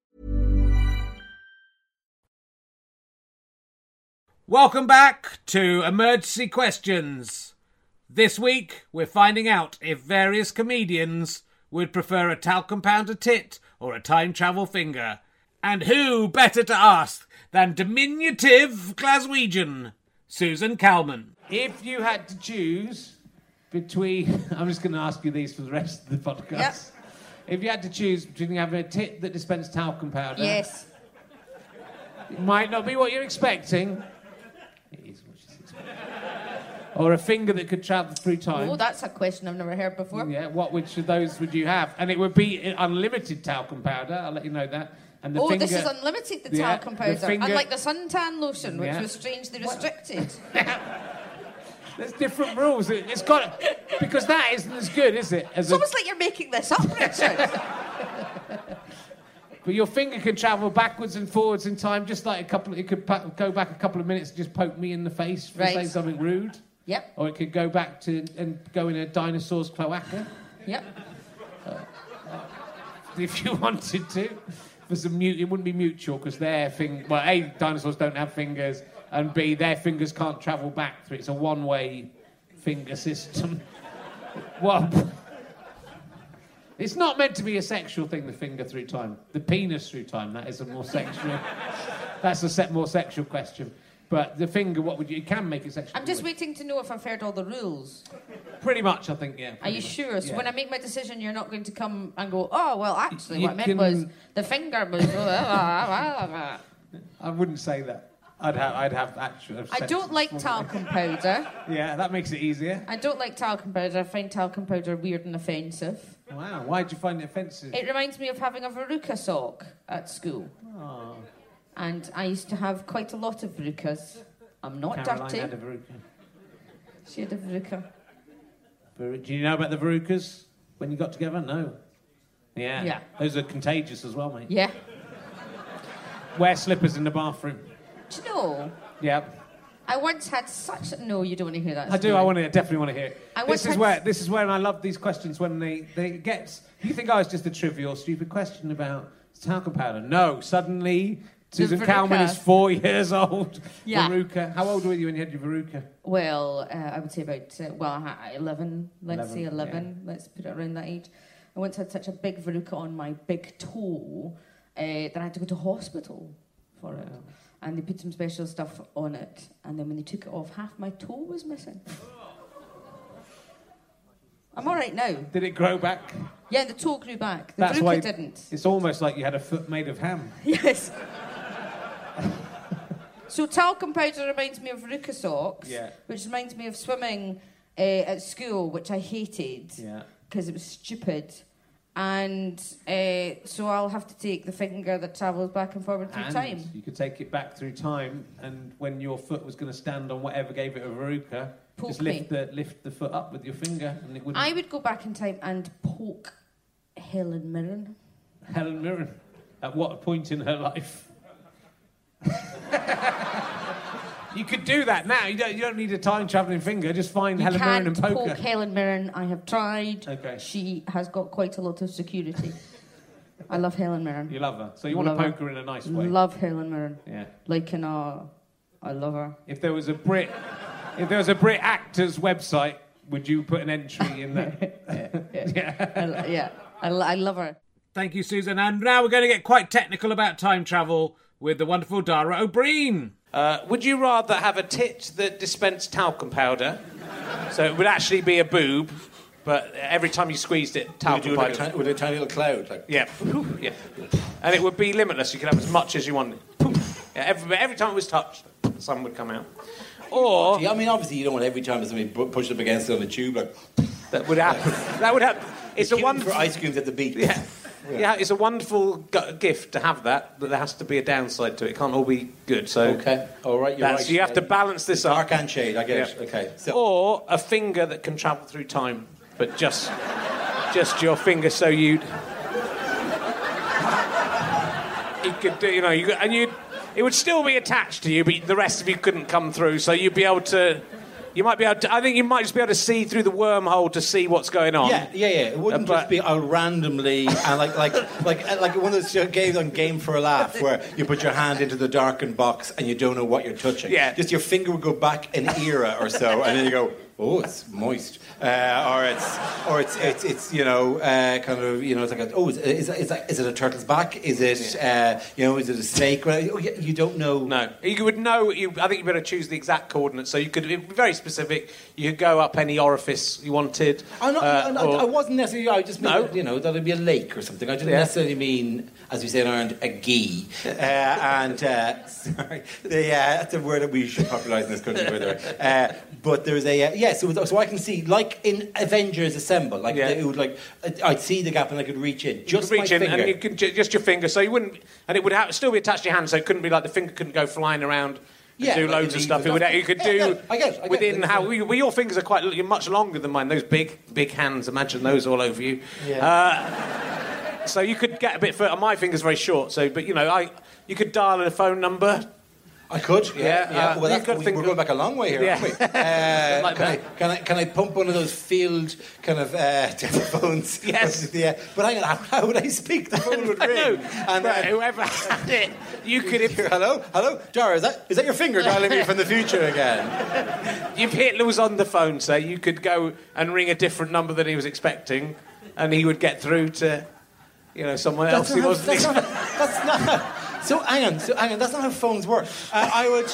[4.51, 7.53] Welcome back to Emergency Questions.
[8.09, 13.95] This week, we're finding out if various comedians would prefer a talcum powder tit or
[13.95, 15.21] a time travel finger.
[15.63, 19.93] And who better to ask than diminutive Glaswegian,
[20.27, 21.37] Susan Calman.
[21.49, 23.15] If you had to choose
[23.71, 26.51] between, I'm just going to ask you these for the rest of the podcast.
[26.51, 26.75] Yep.
[27.47, 30.87] If you had to choose between having a tit that dispensed talcum powder, Yes.
[32.29, 34.03] it might not be what you're expecting.
[34.91, 35.95] It is what she's expecting.
[36.95, 38.69] Or a finger that could travel through time.
[38.69, 40.27] Oh, that's a question I've never heard before.
[40.27, 41.95] Yeah, what which of those would you have?
[41.97, 44.13] And it would be unlimited talcum powder.
[44.15, 44.93] I'll let you know that.
[45.23, 47.15] And the oh, finger, this is unlimited, the Yeah, talcum the powder.
[47.15, 49.01] finger- Unlike the suntan lotion, which Yeah.
[49.01, 50.33] was strangely restricted.
[51.97, 52.89] There's different rules.
[52.89, 53.61] It- It's got
[53.99, 55.47] because that isn't as good, is it?
[55.55, 57.49] As It's a- almost like you're making this up, Richard.
[59.63, 62.73] But your finger can travel backwards and forwards in time, just like a couple.
[62.73, 65.09] It could pa- go back a couple of minutes and just poke me in the
[65.11, 65.75] face for Right.
[65.75, 66.57] saying something rude.
[66.85, 70.27] Yep, Or it could go back to and go in a dinosaur's cloaca
[70.67, 70.83] yep.
[71.65, 71.77] Uh,
[72.29, 72.39] uh,
[73.17, 74.29] if you wanted to.
[75.09, 75.39] mute.
[75.39, 77.05] It wouldn't be mutual because their thing.
[77.07, 81.17] Well, a dinosaurs don't have fingers, and b their fingers can't travel back through.
[81.17, 82.09] It's a one-way
[82.57, 83.61] finger system.
[84.61, 84.89] well,
[86.77, 88.25] it's not meant to be a sexual thing.
[88.25, 90.33] The finger through time, the penis through time.
[90.33, 91.39] That is a more sexual.
[92.21, 93.71] that's a set more sexual question.
[94.11, 95.15] But the finger, what would you?
[95.15, 95.97] You can make it sexual.
[95.97, 98.03] I'm just waiting to know if I've heard all the rules.
[98.59, 99.39] Pretty much, I think.
[99.39, 99.55] Yeah.
[99.61, 100.19] Are you sure?
[100.19, 100.35] So Yeah.
[100.35, 103.37] when I make my decision, you're not going to come and go, oh, well, actually,
[103.39, 105.05] You what I meant can- was the finger was.
[107.21, 108.09] I wouldn't say that.
[108.41, 108.73] I'd have.
[108.75, 109.63] I'd have actual.
[109.71, 111.47] I don't like talcum powder.
[111.69, 112.83] Yeah, that makes it easier.
[112.89, 113.99] I don't like talcum powder.
[113.99, 116.17] I find talcum powder weird and offensive.
[116.29, 116.63] Wow.
[116.65, 117.73] Why did you find it offensive?
[117.73, 120.49] It reminds me of having a veruca sock at school.
[120.77, 121.15] Oh.
[121.77, 124.23] And I used to have quite a lot of verucas.
[124.63, 125.39] I'm not Caroline dirty.
[125.39, 125.93] had a veruca.
[127.09, 127.83] She had a veruca.
[128.97, 130.43] Veru- Do you know about the verucas
[130.77, 131.41] when you got together?
[131.41, 131.73] No.
[132.55, 132.83] Yeah.
[132.83, 132.99] Yeah.
[133.19, 134.47] Those are contagious as well, mate.
[134.49, 134.71] Yeah.
[136.37, 137.59] Wear slippers in the bathroom.
[138.09, 138.71] Do you know?
[139.01, 139.23] Yeah.
[139.87, 140.97] I once had such.
[140.99, 141.91] No, you don't want to hear that.
[141.91, 142.09] I do.
[142.09, 142.15] story.
[142.15, 143.31] I want to definitely want to hear it.
[143.35, 146.57] I this is where this is where I love these questions when they they get.
[146.81, 149.99] You think oh, was just a trivial, stupid question about talcum powder?
[149.99, 150.39] No.
[150.39, 151.19] Suddenly,
[151.51, 151.85] Susan veruca.
[151.85, 153.59] Calman is four years old.
[153.85, 154.07] Yeah.
[154.09, 154.53] Veruca.
[154.55, 155.83] How old were you when you had your veruca?
[156.03, 160.45] Well, uh, I would say about, uh, well, 11, let's 11, say 11, let's put
[160.45, 161.09] it around that age.
[161.55, 164.37] I once had such a big verruca on my big toe
[164.77, 166.33] uh, that I had to go to hospital
[166.79, 167.09] for it.
[167.61, 169.49] And they put some special stuff on it.
[169.65, 171.81] And then when they took it off, half my toe was missing.
[174.55, 175.13] I'm all right now.
[175.13, 176.13] Did it grow back?
[176.49, 177.55] Yeah, the toe grew back.
[177.55, 178.41] The That's why didn't.
[178.51, 180.31] it's almost like you had a foot made of ham.
[180.43, 180.91] Yes.
[183.27, 185.91] so talcum powder reminds me of verruca socks, Yeah.
[186.07, 187.39] which reminds me of swimming
[187.77, 190.03] uh, at school, which I hated Yeah.
[190.29, 191.33] because it was stupid.
[191.93, 196.23] And uh, so I'll have to take the finger that travels back and forward through
[196.23, 196.69] And time.
[196.73, 200.09] you could take it back through time, and when your foot was going to stand
[200.09, 201.51] on whatever gave it a veruca,
[201.85, 204.41] just lift the lift the foot up with your finger, and it wouldn't.
[204.41, 206.33] I would go back in time and poke
[206.95, 207.95] Helen Mirren.
[208.53, 209.13] Helen Mirren,
[209.61, 211.10] at what point in her life?
[214.35, 215.27] You could do that now.
[215.27, 216.93] You don't, you don't need a time traveling finger.
[216.93, 218.35] Just find You Helen Mirren can't and poke poke her.
[218.35, 219.11] Helen Mirren.
[219.13, 220.07] I have tried.
[220.07, 220.37] Okay.
[220.39, 222.53] She has got quite a lot of security.
[223.49, 224.29] I love Helen Mirren.
[224.31, 226.07] You love her, so you want to poke her in a nice way.
[226.07, 226.97] Love Helen Mirren.
[227.05, 227.25] Yeah.
[227.47, 228.25] Like in a,
[228.81, 229.35] I love her.
[229.47, 230.29] If there was a Brit,
[230.97, 232.75] if there was a Brit actors website,
[233.09, 234.55] would you put an entry in there?
[234.89, 236.49] I, yeah,
[236.81, 237.57] I, lo- I love her.
[237.93, 238.57] Thank you, Susan.
[238.57, 242.37] And now we're going to get quite technical about time travel with the wonderful Dara
[242.39, 243.11] Ó Briain.
[243.33, 246.79] Uh, would you rather have a tit that dispensed talcum powder,
[247.51, 248.91] so it would actually be a boob,
[249.45, 251.71] but every time you squeezed it, talcum do like a powder?
[251.71, 253.07] ti- with a tiny little cloud, like yeah,
[253.59, 253.71] yeah,
[254.43, 255.33] and it would be limitless.
[255.33, 256.39] You could have as much as you wanted.
[256.59, 258.43] Yeah, every, every time it was touched,
[258.79, 259.45] some would come out.
[260.09, 263.01] Or I mean, obviously, you don't want every time somebody pushed up against it on
[263.01, 263.55] a tube, like
[264.11, 264.71] that would happen.
[264.99, 265.47] that would happen.
[265.77, 266.19] It's a one.
[266.19, 267.15] for ice creams at the beach.
[267.15, 267.41] Yeah.
[267.89, 271.03] Yeah, it's a wonderful gu- gift to have that, but there has to be a
[271.03, 271.71] downside to it.
[271.71, 272.69] It can't all be good.
[272.69, 274.09] So Okay, all right, you're right.
[274.09, 275.15] You have to balance this up.
[275.15, 276.13] Dark and shade, I guess.
[276.13, 276.21] it.
[276.29, 279.91] Okay, so Or a finger that can travel through time, but just
[280.73, 281.93] just your finger, so you
[285.23, 286.51] you could do, you know, you, and you
[286.95, 289.79] it would still be attached to you, but the rest of you couldn't come through.
[289.79, 290.81] So you'd be able to.
[291.33, 291.93] You might be able to.
[291.93, 294.49] I think you might just be able to see through the wormhole to see what's
[294.49, 294.89] going on.
[294.89, 295.35] Yeah, yeah, yeah.
[295.49, 297.93] It wouldn't Uh, just be uh, randomly and like like
[298.25, 301.23] like uh, like one of those games on Game for a Laugh where you put
[301.23, 303.91] your hand into the darkened box and you don't know what you're touching.
[303.91, 304.13] Yeah.
[304.13, 306.91] Just your finger would go back an era or so, and then you go,
[307.21, 309.37] oh, it's moist, uh, or it's
[309.69, 312.49] or it's it's, it's you know uh, kind of you know it's like a, oh,
[312.49, 314.17] is, is, is, is it a turtle's back?
[314.17, 316.25] Is it uh, you know is it a snake?
[316.25, 317.45] Oh, You don't know.
[317.45, 318.49] No, you would know.
[318.51, 320.29] You, I think you better choose the exact coordinates.
[320.31, 321.73] So you could be very specific.
[321.95, 324.03] You could go up any orifice you wanted.
[324.21, 325.69] I'm not, uh, not- or- I wasn't necessarily.
[325.69, 326.35] I just meant, No?
[326.35, 327.69] you know, that it'd be a lake or something.
[327.69, 327.99] I didn't Yeah.
[327.99, 330.47] necessarily mean, as we say in Ireland, a gee.
[330.65, 334.81] Uh, and uh, sorry, the, uh, that's a word that we should popularise in this
[334.81, 335.55] country, by the way.
[335.59, 335.93] Uh,
[336.23, 339.95] but there's a uh, yeah, so, so I can see like in Avengers Assemble, like
[339.95, 340.09] Yeah.
[340.09, 340.57] it would like
[341.03, 342.45] I'd see the gap and I could reach in.
[342.45, 343.17] Just reach my in finger.
[343.17, 345.71] and you could ju- just your finger, so you wouldn't, and it would have, still
[345.71, 347.83] be attached to your hand, so it couldn't be like the finger couldn't go flying
[347.83, 348.17] around.
[348.57, 349.45] And Yeah, do loads of stuff.
[349.45, 351.75] It would, you could Yeah, do yeah, I guess, I get within how we, well,
[351.77, 353.47] your fingers are quite much longer than mine.
[353.47, 354.67] Those big, big hands.
[354.67, 355.81] Imagine those all over you.
[356.07, 356.25] Yeah.
[356.25, 357.30] Uh,
[357.65, 358.75] so you could get a bit further.
[358.77, 360.51] My finger's very short, so but you know, I
[360.87, 362.27] you could dial a phone number.
[362.93, 363.43] I could, yeah.
[363.45, 363.87] Yeah, yeah.
[363.95, 365.51] uh, well, that's, we, we're going back a long way here, Yeah.
[365.61, 365.85] aren't we?
[365.85, 369.55] Uh, Like can, I, can, I, can I pump one of those field kind of
[369.55, 370.83] uh, telephones?
[370.85, 371.33] Yes.
[371.33, 371.57] yeah.
[371.73, 373.09] But hang on, how, how would I speak?
[373.09, 373.75] The phone would I ring.
[373.77, 373.95] know.
[374.27, 375.71] And Right, uh, whoever had it,
[376.03, 376.51] you could have.
[376.67, 377.77] hello, hello, Dara.
[377.77, 380.05] Is that is that your finger dialing me from the future again?
[380.97, 384.33] If Hitler was on the phone, say, you could go and ring a different number
[384.33, 385.37] than he was expecting,
[385.77, 387.07] and he would get through to,
[387.75, 389.15] you know, someone else That's who not, wasn't that's, not,
[389.57, 391.59] that's not So hang on, so hang on.
[391.59, 392.45] That's not how phones work.
[392.71, 393.25] Uh, I would,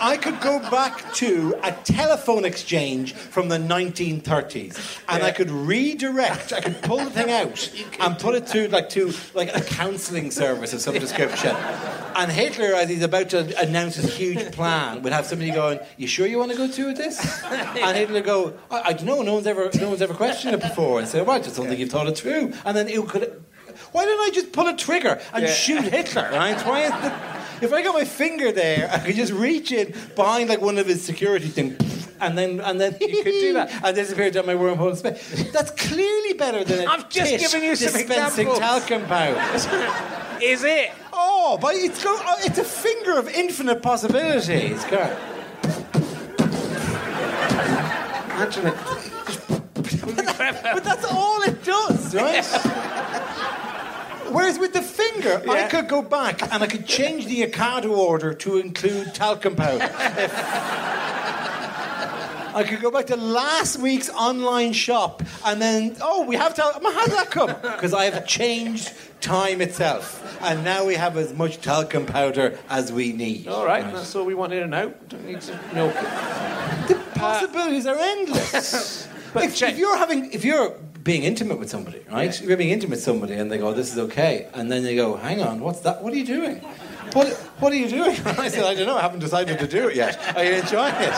[0.00, 6.52] I could go back to a telephone exchange from the 1930s, and I could redirect.
[6.52, 10.30] I could pull the thing out and put it to like to like a counselling
[10.30, 11.54] service of some description.
[12.16, 16.06] And Hitler, as he's about to announce his huge plan, would have somebody going, "You
[16.06, 17.18] sure you want to go through with this?"
[17.78, 19.22] And Hitler would go, "I, I don't know.
[19.22, 21.66] No one's ever, no one's ever questioned it before." And say, "Well, I just don't
[21.68, 23.44] think you've thought it through." And then it could.
[23.92, 25.52] Why didn't I just pull a trigger and Yeah.
[25.52, 26.28] shoot Hitler?
[26.32, 26.60] Right?
[26.66, 27.12] Why is the,
[27.66, 30.86] if I got my finger there, I could just reach in behind like one of
[30.86, 31.76] his security things,
[32.20, 33.70] and then and then You could do that.
[33.84, 35.50] and disappear down my wormhole space.
[35.52, 38.58] That's clearly better than a I've just given you some dispensing examples.
[38.58, 39.40] talcum powder.
[40.42, 40.90] Is it?
[41.12, 44.84] Oh, but it's go, oh, it's a finger of infinite possibilities.
[44.84, 45.16] Go on.
[48.38, 48.74] Imagine it.
[50.74, 52.44] But that's all it does, right?
[54.30, 58.34] Whereas with the finger, I could go back and I could change the Ocado order
[58.34, 59.88] to include talcum powder.
[62.54, 66.82] I could go back to last week's online shop and then, oh, we have talcum.
[66.82, 67.48] How did that come?
[67.62, 70.24] Because I have changed time itself.
[70.42, 73.46] And now we have as much talcum powder as we need.
[73.48, 74.92] All right, that's all we wanted to know.
[75.08, 76.88] Don't need to milk it.
[76.88, 79.06] The possibilities are endless.
[79.34, 80.74] But if, check- if you're having, if you're
[81.08, 82.28] being intimate with somebody, right?
[82.28, 84.94] If you're being intimate with somebody, and they go, "This is okay," and then they
[84.94, 86.02] go, "Hang on, what's that?
[86.02, 86.56] What are you doing?
[87.14, 87.28] What
[87.60, 88.98] What are you doing?" I said, "I don't know.
[88.98, 90.12] I haven't decided to do it yet.
[90.36, 91.14] Are you enjoying it?"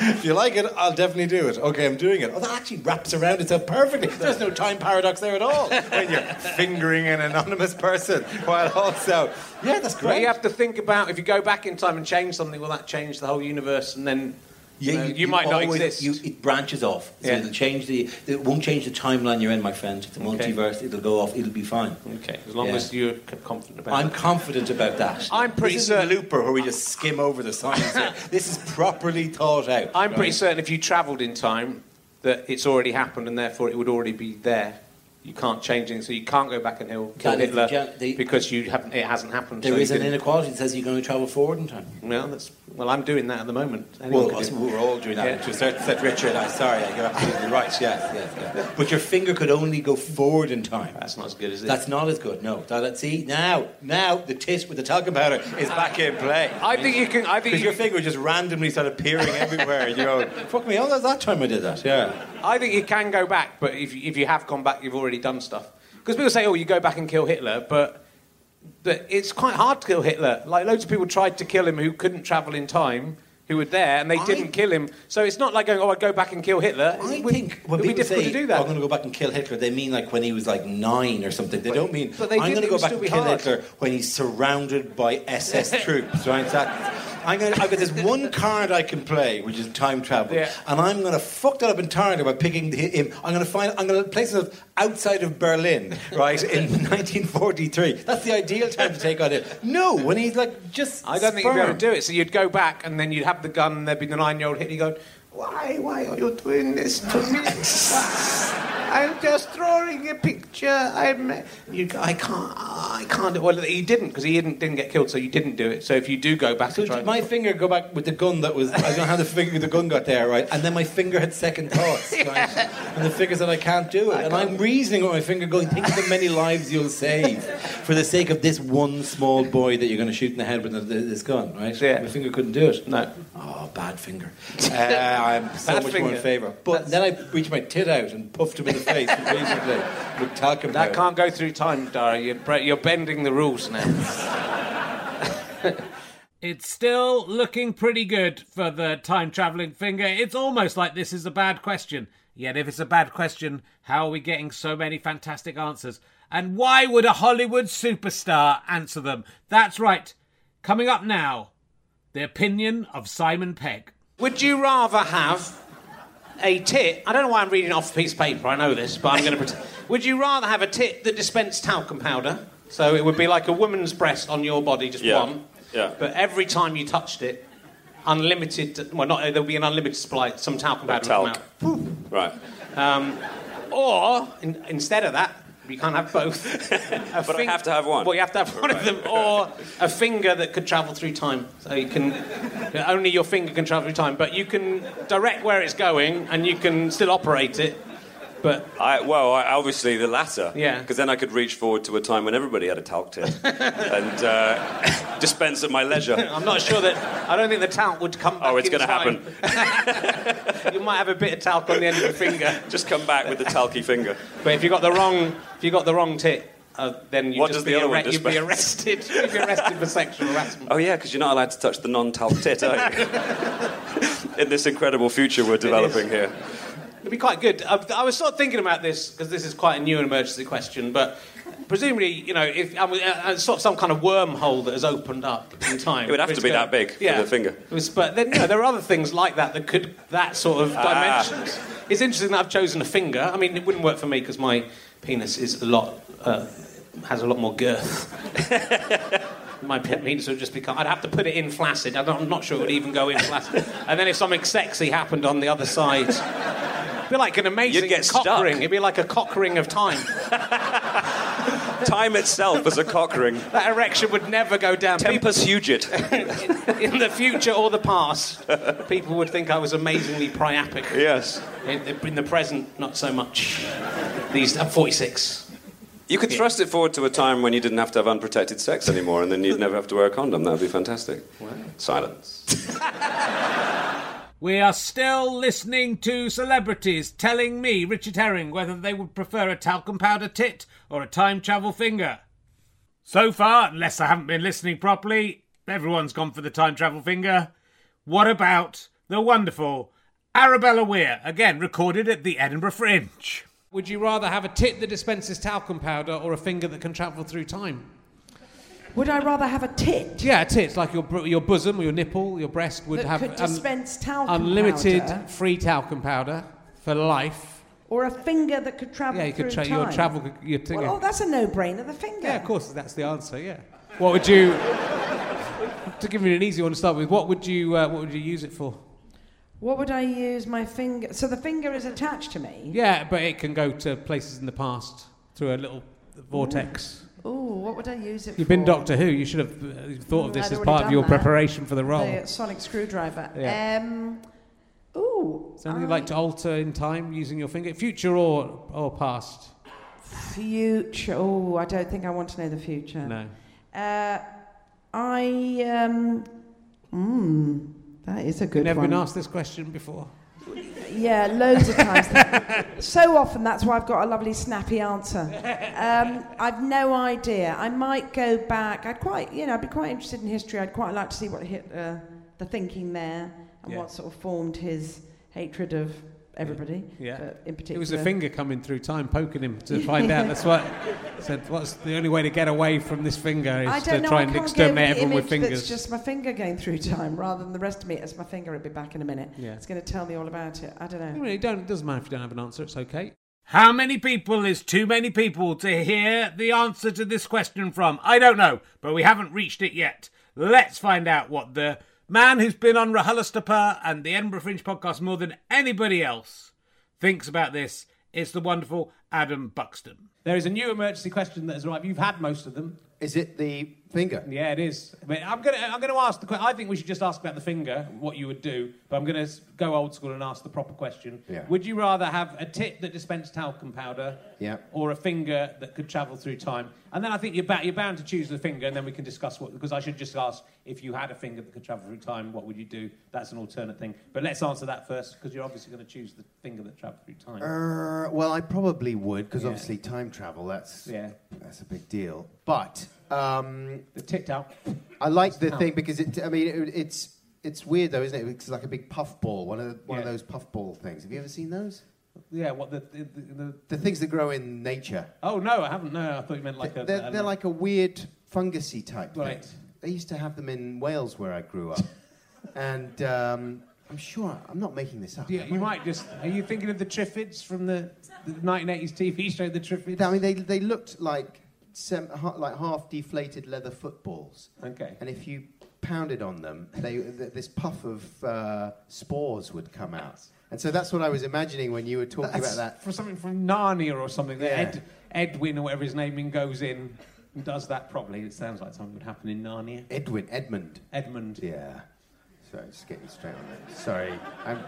[0.00, 1.58] If you like it, I'll definitely do it.
[1.58, 2.30] Okay, I'm doing it.
[2.34, 4.08] Oh, that actually wraps around itself perfectly.
[4.08, 9.30] There's no time paradox there at all when you're fingering an anonymous person while also,
[9.62, 10.20] yeah, that's But great.
[10.20, 12.70] you have to think about if you go back in time and change something, will
[12.70, 13.94] that change the whole universe?
[13.94, 14.34] And then
[14.78, 16.02] you, know, you, might not exist.
[16.02, 17.12] You, it branches off.
[17.22, 17.38] So Yeah.
[17.38, 18.10] it'll change the.
[18.26, 20.02] It won't change the timeline you're in, my friend.
[20.02, 20.52] The Okay.
[20.52, 20.82] multiverse.
[20.82, 21.36] It'll go off.
[21.36, 21.96] It'll be fine.
[22.22, 22.74] okay, as long Yeah.
[22.74, 24.14] as you're confident about I'm it.
[24.14, 25.28] confident about that.
[25.32, 27.92] I'm pretty this certain- Looper, where we just skim over the science.
[28.30, 29.90] this is properly thought out.
[29.94, 31.82] I'm pretty certain if you travelled in time
[32.22, 34.80] that it's already happened and therefore it would already be there.
[35.24, 37.66] You can't change it, so you can't go back and kill, kill That is the
[37.66, 38.92] Hitler the- because you haven't.
[38.92, 39.62] It hasn't happened.
[39.62, 41.86] There so is an can- inequality that says you're going to travel forward in time.
[42.02, 42.90] Well, that's well.
[42.90, 43.86] I'm doing that at the moment.
[44.02, 45.36] Anyone Well, us- we're all doing that Yeah.
[45.38, 46.36] to a certain extent, Richard.
[46.36, 47.70] I'm sorry, you're absolutely right.
[47.80, 47.80] Yes,
[48.14, 48.68] yes, yes.
[48.76, 50.94] But your finger could only go forward in time.
[51.00, 51.68] That's not as good as it.
[51.68, 52.42] That's not as good.
[52.42, 52.62] No.
[52.66, 56.50] That, that- see now, now the tit with the talcum powder is back in play.
[56.60, 57.24] I think you can.
[57.24, 59.88] I think Because you your finger just randomly started appearing everywhere.
[59.88, 60.76] You go, fuck me.
[60.78, 61.82] Oh, that's that time I did that.
[61.82, 62.12] Yeah.
[62.46, 64.94] I think you can go back, but if you, if you have gone back, you've
[64.94, 65.66] already done stuff.
[65.96, 68.04] Because people say, "Oh, you go back and kill Hitler," but
[68.82, 70.42] but it's quite hard to kill Hitler.
[70.46, 73.16] Like loads of people tried to kill him who couldn't travel in time,
[73.48, 74.88] who were there, and they I- didn't kill him.
[75.08, 77.34] So it's not like going, "Oh, I'd go back and kill Hitler." I it would,
[77.34, 78.56] think when it would be people difficult say, to do "Oh, that.
[78.60, 80.64] I'm going to go back and kill Hitler, they mean like when he was like
[80.66, 81.60] nine or something.
[81.62, 83.08] They don't mean, But they I'm did, going to go would back still and be
[83.08, 83.40] kill hard.
[83.40, 86.46] Hitler when he's surrounded by SS troops, right?
[86.48, 90.36] That, I'm gonna, I've got this one card I can play, which is time travel,
[90.36, 90.50] Yeah.
[90.66, 93.12] and I'm going to fuck that up entirely by picking him.
[93.24, 97.92] I'm going to find, I'm going to place it outside of Berlin, right, in 1943.
[98.04, 99.62] That's the ideal time to take on it.
[99.62, 101.08] No, when he's like just.
[101.08, 102.04] I don't think you'd be able to do it.
[102.04, 104.58] So you'd go back, and then you'd have the gun, and there'd be the nine-year-old
[104.58, 105.02] hitting Hitler going,
[105.34, 107.40] "Why, why are you doing this to me?
[108.94, 110.68] I'm just drawing a picture.
[110.68, 115.10] I'm, you, I can't, I can't." Well, he didn't because he didn't didn't get killed,
[115.10, 115.82] so you didn't do it.
[115.82, 118.42] So if you do go back, So and my finger go back with the gun
[118.42, 120.46] that was I don't know how the finger the gun got there, right?
[120.52, 122.14] And then my finger had second thoughts.
[122.24, 122.48] Right?
[122.96, 124.24] And the figure said I can't do it.
[124.24, 127.42] and I'm reasoning with my finger going, think of the many lives you'll save
[127.84, 130.44] for the sake of this one small boy that you're going to shoot in the
[130.44, 131.78] head with this gun, right?
[131.80, 132.00] Yeah.
[132.00, 132.86] My finger couldn't do it.
[132.88, 133.12] no.
[133.36, 134.30] Oh, bad finger.
[134.74, 136.54] Uh, I'm so Bad much more in favour.
[136.64, 139.80] But then I reached my tit out and puffed him in the face repeatedly
[140.20, 140.94] with talcum That powder.
[140.94, 142.18] can't go through time, Dara.
[142.18, 143.84] You're, you're bending the rules now.
[146.42, 150.04] It's still looking pretty good for the time travelling finger.
[150.04, 152.06] It's almost like this is a bad question.
[152.34, 156.00] Yet, if it's a bad question, how are we getting so many fantastic answers?
[156.30, 159.24] And why would a Hollywood superstar answer them?
[159.48, 160.12] That's right.
[160.60, 161.52] Coming up now,
[162.12, 163.93] the opinion of Simon Pegg.
[164.18, 165.60] Would you rather have
[166.42, 167.02] a tit?
[167.06, 168.46] I don't know why I'm reading off a piece of paper.
[168.48, 169.66] I know this, but I'm going to pretend.
[169.88, 172.46] Would you rather have a tit that dispensed talcum powder?
[172.70, 175.20] So it would be like a woman's breast on your body, just Yeah.
[175.24, 175.44] one.
[175.72, 175.92] Yeah.
[175.98, 177.46] But every time you touched it,
[178.06, 178.92] unlimited.
[178.92, 180.34] Well, not there'll be an unlimited supply.
[180.36, 181.38] Some talcum powder Talc.
[181.60, 182.32] come Right.
[182.76, 182.78] out.
[182.78, 183.18] Um,
[183.70, 185.32] or in, instead of that,
[185.68, 186.44] you can't have both.
[187.26, 188.04] But I have to have one.
[188.04, 189.50] Well, you have to have one of them, or
[189.80, 191.46] a finger that could travel through time.
[191.60, 192.12] So you can
[192.86, 196.46] only your finger can travel through time, but you can direct where it's going, and
[196.46, 197.78] you can still operate it.
[198.44, 200.52] But I, well, I, obviously the latter.
[200.54, 200.78] Yeah.
[200.78, 203.24] Because then I could reach forward to a time when everybody had a talc tip
[203.42, 206.14] and uh, dispense at my leisure.
[206.14, 206.94] I'm not sure that.
[207.26, 208.48] I don't think the talc would come back.
[208.52, 210.74] Oh, it's going to happen.
[210.74, 212.60] you might have a bit of talc on the end of your finger.
[212.68, 214.14] Just come back with the talky finger.
[214.42, 217.40] But if you got the wrong, if you got the wrong tit, uh, then you
[217.40, 219.08] What just does be the other one arre- you'd be arrested.
[219.14, 220.68] You'd be arrested for sexual harassment.
[220.70, 223.06] Oh yeah, because you're not allowed to touch the non-talc tit, are you?
[224.42, 226.30] In this incredible future we're developing here.
[227.04, 227.62] It'd be quite good.
[227.62, 230.06] I, I was sort of thinking about this because this is quite a new and
[230.06, 231.18] emergency question, but
[231.68, 234.72] presumably, you know, if I mean, uh, uh, sort of some kind of wormhole that
[234.72, 236.08] has opened up in time.
[236.08, 237.20] It would have to be go- that big for yeah.
[237.20, 237.54] the finger.
[237.68, 240.64] Was- but then, you know, there are other things like that that could that sort
[240.64, 241.22] of Ah.
[241.22, 241.60] dimensions.
[241.90, 243.30] It's interesting that I've chosen a finger.
[243.30, 244.64] I mean, it wouldn't work for me because my
[245.02, 246.46] penis is a lot uh,
[247.04, 248.08] has a lot more girth.
[249.62, 250.78] my penis would just become.
[250.78, 251.96] I'd have to put it in flaccid.
[251.96, 253.64] I'm not, I'm not sure it would even go in flaccid.
[253.86, 256.08] And then if something sexy happened on the other side.
[257.04, 258.42] It'd be like an amazing You'd get cock stuck.
[258.42, 258.56] ring.
[258.56, 260.02] It'd be like a cock ring of time.
[261.84, 263.38] Time itself as a cock ring.
[263.52, 264.98] That erection would never go down.
[264.98, 265.84] Tempus fugit.
[266.80, 268.48] in the future or the past,
[268.88, 270.90] people would think I was amazingly priapic.
[270.96, 271.42] Yes.
[271.66, 273.66] In, in the present, not so much.
[274.32, 275.52] These, I'm 46.
[276.08, 278.60] You could thrust it forward to a time when you didn't have to have unprotected
[278.60, 280.44] sex anymore, and then you'd never have to wear a condom.
[280.44, 281.22] That would be fantastic.
[281.76, 282.44] Silence.
[284.44, 289.56] We are still listening to celebrities telling me, Richard Herring, whether they would prefer a
[289.56, 292.18] talcum powder tit or a time travel finger.
[293.04, 297.54] So far, unless I haven't been listening properly, everyone's gone for the time travel finger.
[298.04, 299.94] What about the wonderful
[300.34, 303.46] Arabella Weir, again recorded at the Edinburgh Fringe?
[303.70, 306.92] Would you rather have a tit that dispenses talcum powder or a finger that can
[306.92, 307.93] travel through time?
[308.94, 311.92] Would I rather have a tit Yeah, a tit, like your, your bosom, or your
[311.92, 316.44] nipple, your breast would that have could un- talcum unlimited powder, free talcum powder
[316.82, 317.62] for life.
[317.90, 320.78] or a finger that could travel Yeah, you could tra- your travel, your thing.
[320.80, 321.84] Well, oh, that's a no-brainer.
[321.84, 322.28] The finger.
[322.28, 323.40] Yeah, of course, that's the answer.
[323.40, 323.60] Yeah.
[323.98, 324.52] What would you?
[326.00, 327.76] to give you an easy one to start with, what would you?
[327.76, 328.78] Uh, what would you use it for?
[329.60, 331.12] What would I use my finger?
[331.12, 332.70] So the finger is attached to me.
[332.72, 335.82] Yeah, but it can go to places in the past through a little
[336.30, 337.02] vortex.
[337.02, 338.50] Ooh, what would I use it You've for?
[338.50, 339.06] been Doctor Who.
[339.06, 341.08] You should have uh, thought of Mm, this I'd as part of your that.
[341.08, 342.04] preparation for the role.
[342.20, 343.30] The sonic screwdriver.
[343.36, 343.80] Yeah.
[343.82, 344.20] Um,
[344.96, 349.50] ooh, Something you'd like to alter in time using your finger, future or or past?
[350.32, 351.14] future.
[351.16, 353.06] Oh, I don't think I want to know the future.
[353.06, 353.26] No.
[353.74, 354.18] Uh,
[354.92, 356.24] I um,
[356.92, 357.72] mm,
[358.04, 358.90] that is a good You've never one.
[358.90, 360.06] been asked this question before.
[360.90, 362.06] Yeah, loads of times.
[362.84, 365.20] so often that's why I've got a lovely snappy answer.
[365.76, 367.54] Um, I've no idea.
[367.58, 368.86] I might go back.
[368.86, 370.58] I'd quite, you know, I'd be quite interested in history.
[370.60, 371.96] I'd quite like to see what hit uh,
[372.38, 373.78] the thinking there and Yeah.
[373.78, 375.94] what sort of formed his hatred of
[376.36, 376.84] everybody.
[376.98, 377.18] Yeah.
[377.18, 377.76] but in particular.
[377.76, 380.26] It was a finger coming through time, poking him to find out.
[380.28, 380.64] That's what
[381.20, 381.48] said.
[381.48, 384.08] What's the only way to get away from this finger is I to don't know.
[384.08, 385.50] try I and can't exterminate everyone with fingers.
[385.50, 387.96] That's just my finger going through time, rather than the rest of me.
[387.96, 388.54] It's my finger.
[388.54, 389.30] It'll be back in a minute.
[389.36, 389.54] Yeah.
[389.54, 390.74] It's going to tell me all about it.
[390.78, 391.24] I don't know.
[391.24, 392.62] It, don't, it doesn't matter if you don't have an answer.
[392.62, 393.12] It's okay.
[393.48, 398.00] How many people is too many people to hear the answer to this question from?
[398.02, 400.08] I don't know, but we haven't reached it yet.
[400.34, 401.78] Let's find out what the
[402.14, 406.52] man who's been on RHLSTP and the Edinburgh Fringe podcast more than anybody else
[407.00, 407.86] thinks about this.
[408.12, 410.10] It's the wonderful Adam Buxton.
[410.22, 411.84] There is a new emergency question that has arrived.
[411.84, 412.78] You've had most of them.
[413.00, 414.22] Is it the finger?
[414.28, 414.94] Yeah, it is.
[415.08, 416.26] I'm gonna, I'm gonna ask the.
[416.26, 418.72] que- I think we should just ask about the finger, what you would do.
[418.88, 421.22] But I'm gonna s- go old school and ask the proper question.
[421.28, 421.44] Yeah.
[421.48, 424.56] Would you rather have a tit that dispensed talcum powder, Yeah.
[424.72, 426.70] or a finger that could travel through time?
[426.92, 428.92] And then I think you're, ba- you're bound to choose the finger, and then we
[428.92, 429.52] can discuss what.
[429.52, 432.32] Because I should just ask if you had a finger that could travel through time,
[432.32, 432.88] what would you do?
[433.10, 433.94] That's an alternate thing.
[434.12, 437.04] But let's answer that first, because you're obviously going to choose the finger that travelled
[437.04, 437.42] through time.
[437.42, 439.48] Uh, well, I probably would because Yeah.
[439.50, 440.46] obviously time travel.
[440.46, 441.10] That's Yeah.
[441.40, 442.28] that's a big deal.
[442.44, 444.52] But um, the tit out.
[445.00, 446.18] I like the thing because it.
[446.24, 448.30] I mean, it, it's it's weird though, isn't it?
[448.30, 449.46] It's like a big puff ball.
[449.46, 450.10] One of the, one of Yeah.
[450.12, 451.02] those puff ball things.
[451.02, 451.82] Have you ever seen those?
[452.30, 452.52] Yeah.
[452.52, 455.06] What the the, the, the The things that grow in nature.
[455.22, 455.92] Oh no, I haven't.
[455.92, 456.84] No, I thought you meant like a.
[456.84, 458.00] they're, they're like a weird
[458.32, 459.44] fungusy type Right.
[459.44, 459.54] thing.
[459.80, 461.80] They used to have them in Wales where I grew up,
[462.54, 465.28] and um, I'm sure I'm not making this up.
[465.30, 466.06] Yeah, you might just.
[466.22, 467.90] Are you thinking of the Triffids from the,
[468.26, 470.00] the 1980s TV show, The Triffids?
[470.00, 471.40] I mean, they they looked like
[471.74, 474.48] sem- ha- like half deflated leather footballs.
[474.64, 474.96] Okay.
[475.00, 475.44] And if you
[475.82, 480.20] pounded on them, they, th- this puff of uh, spores would come out.
[480.50, 482.82] And so that's what I was imagining when you were talking That's about that.
[482.82, 484.38] For something from Narnia or something.
[484.38, 484.58] that Yeah.
[484.68, 486.96] Ed, Edwin or whatever his name in goes in
[487.34, 488.20] and does that probably.
[488.20, 489.84] It sounds like something would happen in Narnia.
[489.90, 490.80] Edwin, Edmund.
[490.92, 491.40] Edmund.
[491.42, 491.80] Yeah.
[492.50, 493.76] Sorry, just getting straight on it.
[493.76, 494.12] Sorry.
[494.46, 494.58] I'm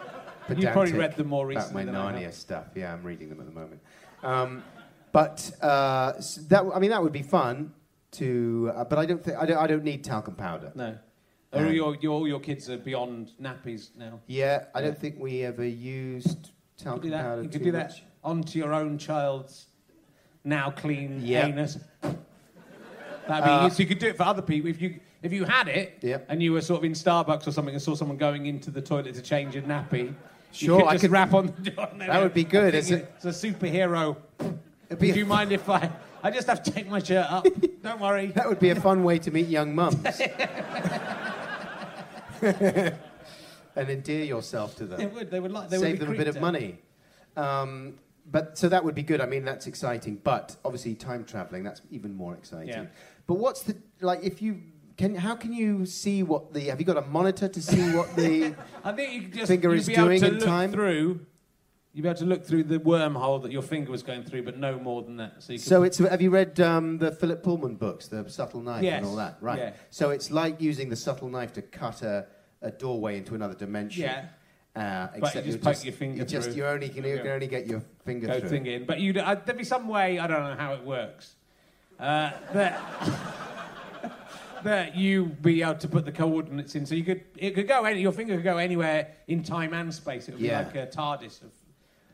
[0.49, 2.35] You've probably pedantic read them more recently About my than I Narnia have.
[2.35, 2.67] stuff.
[2.75, 3.81] Yeah, I'm reading them at the moment.
[4.23, 4.63] Um,
[5.17, 6.13] but uh,
[6.49, 7.73] that, I mean, that would be fun
[8.13, 8.71] to.
[8.77, 10.73] Uh, but I don't think I don't, I don't need talcum powder.
[10.75, 10.99] No.
[11.55, 14.21] Um, your, your, all your kids are beyond nappies now.
[14.27, 17.23] Yeah, I don't think we ever used talcum do that.
[17.23, 17.95] powder You could do much.
[17.95, 19.69] that onto your own child's
[20.45, 21.47] now clean Yeah.
[21.47, 21.79] anus.
[22.03, 25.45] That'd be Uh, so you could do it for other people if you if you
[25.45, 26.27] had it Yep.
[26.29, 28.83] and you were sort of in Starbucks or something and saw someone going into the
[28.83, 30.15] toilet to change a nappy.
[30.53, 31.89] Sure, you could I could- rap on the door.
[32.01, 32.75] That would be good.
[32.75, 34.17] It's a- It's a superhero.
[34.89, 35.91] Do you mind if I?
[36.23, 37.47] I just have to take my shirt up.
[37.83, 38.27] Don't worry.
[38.29, 39.95] That would be a fun way to meet young mums.
[42.43, 42.97] and
[43.77, 44.99] endear yourself to them.
[44.99, 45.31] They would.
[45.31, 45.69] They would like.
[45.69, 46.79] They Save would them a bit of money.
[47.37, 47.95] Um,
[48.31, 49.21] but so that would be good.
[49.21, 50.21] I mean, that's exciting.
[50.23, 52.69] But obviously, time traveling that's even more exciting.
[52.69, 52.87] Yeah.
[53.27, 54.23] But what's the like?
[54.23, 54.63] If you
[54.97, 56.63] can, how can you see what the?
[56.63, 58.55] Have you got a monitor to see what the?
[58.85, 60.73] I think you just Finger is doing in time?
[60.73, 61.21] through.
[61.97, 64.59] You'd be able to look through the wormhole that your finger was going through, but
[64.59, 65.43] no more than that.
[65.43, 68.61] So, you could So it's have you read um, the Philip Pullman books, the subtle
[68.61, 69.39] knife Yes, and all that?
[69.41, 69.59] Right.
[69.59, 69.73] yeah.
[69.89, 72.27] So it's like using the subtle knife to cut a,
[72.61, 74.03] a doorway into another dimension.
[74.03, 74.27] Yeah.
[74.77, 76.57] Uh, But you just poke your finger you just, through.
[76.59, 78.49] You only can, you can only get your finger go through.
[78.51, 78.85] thing in.
[78.85, 81.37] But you'd, uh, there'd be some way, I don't know how it works,
[81.99, 82.79] uh, that,
[84.65, 86.85] that you be able to put the coordinates in.
[86.85, 89.95] So you could, it could go any, your finger could go anywhere in time and
[89.95, 90.29] space.
[90.29, 90.63] It would Yeah.
[90.65, 91.56] be like a TARDIS of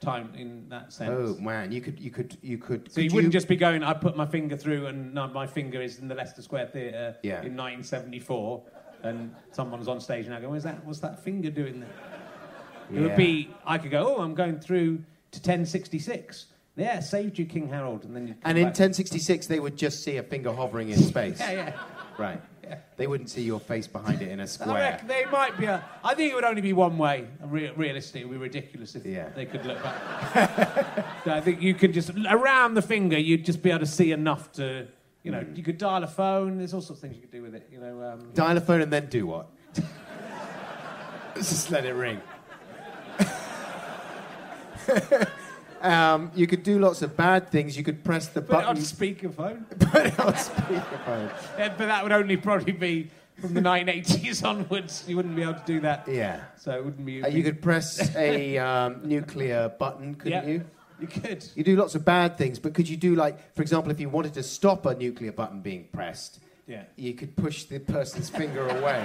[0.02, 1.10] time in that sense.
[1.12, 2.92] Oh man, you could you could you could.
[2.92, 5.80] So you wouldn't just be going, I put my finger through and no, my finger
[5.80, 7.42] is in the Leicester Square Theatre Yeah.
[7.42, 8.62] in 1974
[9.04, 11.90] and someone's on stage now going, what's that, what's that finger doing there?
[12.94, 14.98] It would be, I could go, oh, I'm going through
[15.30, 16.46] to 1066.
[16.76, 18.04] Yeah, saved you, King Harold.
[18.04, 21.38] And then you And in 1066, they would just see a finger hovering in space.
[21.40, 21.72] Yeah, yeah.
[22.18, 22.40] Right.
[22.96, 24.74] They wouldn't see your face behind it in a square.
[24.74, 25.84] reckon they might be a.
[26.04, 27.26] I think it would only be one way.
[27.42, 31.04] Re- realistically, it would be ridiculous if they could look back.
[31.24, 34.12] So I think you could just around the finger, you'd just be able to see
[34.12, 34.86] enough to,
[35.24, 36.58] you know, you could dial a phone.
[36.58, 37.68] There's all sorts of things you could do with it.
[37.72, 39.48] You know, um, Dial a phone and then do what?
[41.34, 42.20] just let it ring.
[45.82, 47.76] Um, you could do lots of bad things.
[47.76, 48.64] You could press the button.
[48.64, 49.78] put it on speakerphone.
[49.90, 51.30] Put it on speakerphone.
[51.58, 53.10] Yeah, but that would only probably be
[53.40, 55.04] from the 1980s onwards.
[55.08, 56.06] You wouldn't be able to do that.
[56.08, 56.40] Yeah.
[56.56, 57.22] So it wouldn't be.
[57.22, 60.64] Uh, you could press a um, nuclear button, couldn't Yeah, you?
[61.00, 61.44] You could.
[61.56, 64.08] You do lots of bad things, but could you do like, for example, if you
[64.08, 66.84] wanted to stop a nuclear button being pressed, Yeah.
[66.94, 69.04] you could push the person's finger away.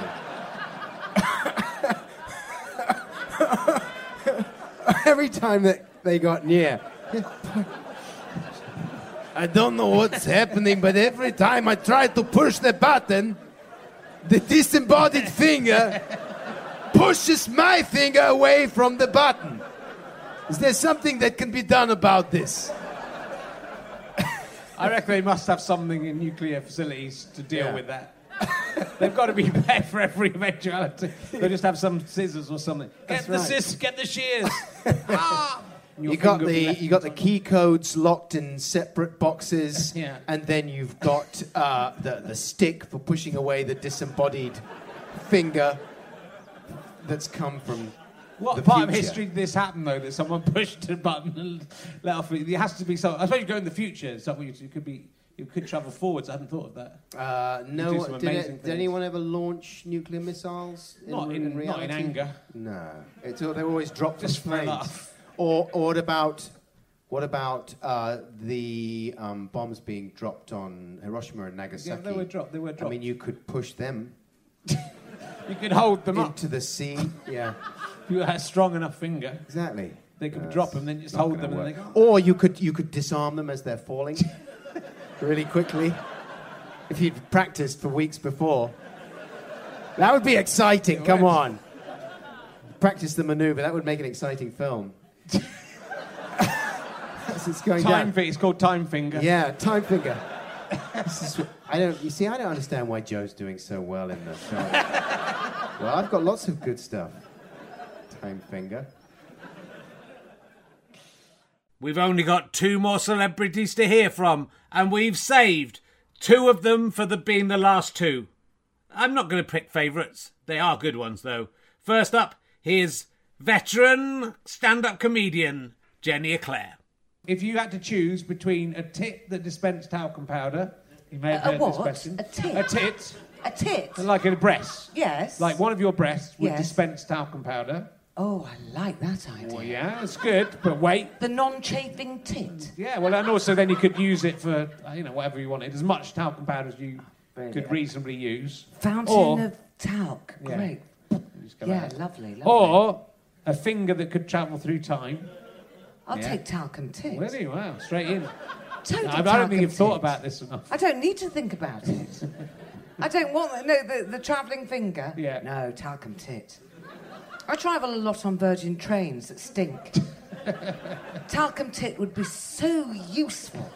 [5.05, 6.79] Every time that they got near.
[9.35, 13.35] I don't know what's happening, but every time I try to push the button,
[14.27, 16.01] the disembodied finger
[16.93, 19.61] pushes my finger away from the button.
[20.49, 22.71] Is there something that can be done about this?
[24.79, 27.73] I reckon they must have something in nuclear facilities to deal Yeah.
[27.73, 28.13] with that.
[28.99, 31.11] They've got to be there for every eventuality.
[31.31, 32.89] They just have some scissors or something.
[33.07, 33.41] Get That's the right.
[33.47, 34.49] scissors, get the shears.
[35.09, 35.61] ah!
[35.99, 39.93] You got finger will be the you got the key codes locked in separate boxes,
[39.95, 40.17] Yeah.
[40.27, 44.57] and then you've got uh, the the stick for pushing away the disembodied
[45.29, 45.77] finger
[47.07, 47.91] that's come from
[48.39, 51.67] What part of history did this happen, though, that someone pushed a button and
[52.03, 52.29] let off?
[52.29, 53.15] There has to be some.
[53.15, 54.19] I suppose you go in the future.
[54.19, 55.09] So you could be.
[55.37, 56.29] You could travel forwards.
[56.29, 56.99] I hadn't thought of that.
[57.15, 60.97] Uh, no, did, it, did anyone ever launch nuclear missiles?
[61.05, 61.93] Not in- not in reality?
[61.93, 62.33] anger.
[62.55, 62.89] No,
[63.23, 64.53] it's, they were always dropped Just from
[65.37, 65.69] for a planes.
[65.69, 65.75] laugh.
[65.75, 66.49] Or, or what about
[67.09, 71.89] what about uh, the um, bombs being dropped on Hiroshima and Nagasaki?
[71.89, 72.51] Yeah, they were dropped.
[72.51, 72.83] They were dropped.
[72.83, 74.13] I mean, you could push them
[75.49, 76.27] You could hold them up.
[76.31, 76.97] into the sea.
[77.29, 77.53] Yeah,
[78.03, 79.37] If you had a strong enough finger.
[79.47, 79.93] exactly.
[80.19, 81.65] They could Uh, drop them, then just hold them, and work.
[81.67, 81.91] they go.
[81.93, 84.17] Or you could you could disarm them as they're falling,
[85.21, 85.93] really quickly.
[86.89, 88.71] If you'd practiced for weeks before,
[89.97, 91.03] that would be exciting.
[91.05, 91.59] Come on,
[92.81, 93.61] practice the maneuver.
[93.61, 94.93] That would make an exciting film.
[96.39, 98.11] As it's going Time down.
[98.13, 98.27] finger.
[98.29, 99.19] It's called time finger.
[99.21, 100.17] Yeah, time finger.
[100.93, 102.01] This is, I don't.
[102.03, 104.55] You see, I don't understand why Joe's doing so well in the show.
[105.81, 107.11] well, I've got lots of good stuff.
[108.21, 108.85] Time finger.
[111.79, 115.79] We've only got two more celebrities to hear from, and we've saved
[116.19, 118.27] two of them for the being the last two.
[118.93, 120.31] I'm not going to pick favourites.
[120.47, 121.49] They are good ones, though.
[121.79, 123.05] First up, here's
[123.39, 126.73] veteran stand up comedian Jenny Eclair.
[127.25, 130.73] If you had to choose between a tit that dispensed talcum powder,
[131.11, 131.67] you may have A- a heard what?
[131.73, 132.15] this question.
[132.19, 132.55] A tit?
[132.55, 133.13] A tit.
[133.45, 133.97] A tit?
[133.97, 134.91] Like a breast.
[134.95, 135.39] Yes.
[135.39, 136.59] Like one of your breasts would Yes.
[136.59, 137.89] dispense talcum powder.
[138.19, 139.53] Oh, I like that idea.
[139.55, 141.19] Well, yeah, it's good, but wait.
[141.19, 142.71] The non-chafing tit.
[142.75, 145.49] Yeah, well, and also then you could use it for, uh, you know, whatever you
[145.49, 145.71] wanted.
[145.73, 146.99] As much talcum powder as you
[147.35, 147.53] Brilliant.
[147.53, 148.65] could reasonably use.
[148.79, 150.33] Fountain Or- of talc.
[150.49, 150.55] Yeah.
[150.55, 150.79] Great.
[151.43, 152.41] Just Yeah, lovely, lovely.
[152.43, 153.05] Or
[153.47, 155.27] a finger that could travel through time.
[156.07, 156.29] I'll Yeah.
[156.29, 157.17] take talcum tit.
[157.17, 157.47] Really?
[157.47, 158.29] Wow, straight in.
[158.83, 160.71] Total I don't talcum think you've thought about this enough.
[160.71, 162.23] I don't need to think about it.
[162.99, 165.13] I don't want no the, the travelling finger.
[165.17, 165.41] Yeah.
[165.43, 166.59] No talcum tit.
[167.47, 169.93] I travel a lot on Virgin trains that stink.
[171.27, 173.69] talcum tit would be so useful.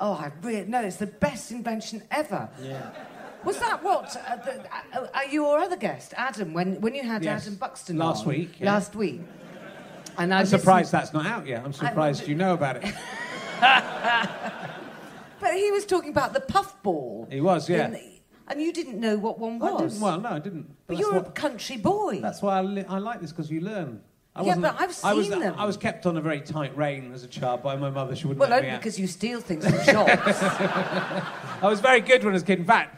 [0.00, 2.48] Oh, I really no, it's the best invention ever.
[2.62, 2.90] Yeah.
[3.44, 4.16] Was that what?
[4.16, 4.64] Uh, the,
[4.98, 7.42] uh, uh, your other guest, Adam, when, when you had Yes.
[7.42, 8.72] Adam Buxton Last on, week, yeah.
[8.72, 9.20] Last week.
[10.18, 11.64] And I I'm listened- surprised that's not out yet.
[11.64, 12.94] I'm surprised you know about it.
[15.40, 17.28] But he was talking about the puffball.
[17.30, 17.90] He was, yeah.
[17.90, 18.00] the-
[18.48, 19.92] and you didn't know what one I was.
[19.92, 20.66] didn't, well, no, I didn't.
[20.88, 22.18] but that's you're what- a country boy.
[22.20, 24.00] That's why I, li- I like this because you learn.
[24.34, 25.54] I Yeah, wasn't- but I've I was, seen them.
[25.56, 28.16] I was kept on a very tight rein as a child by my mother.
[28.16, 28.80] She wouldn't well, let only me out.
[28.80, 30.10] because you steal things from shops.
[30.42, 32.58] I was very good when I was a kid.
[32.58, 32.96] In fact,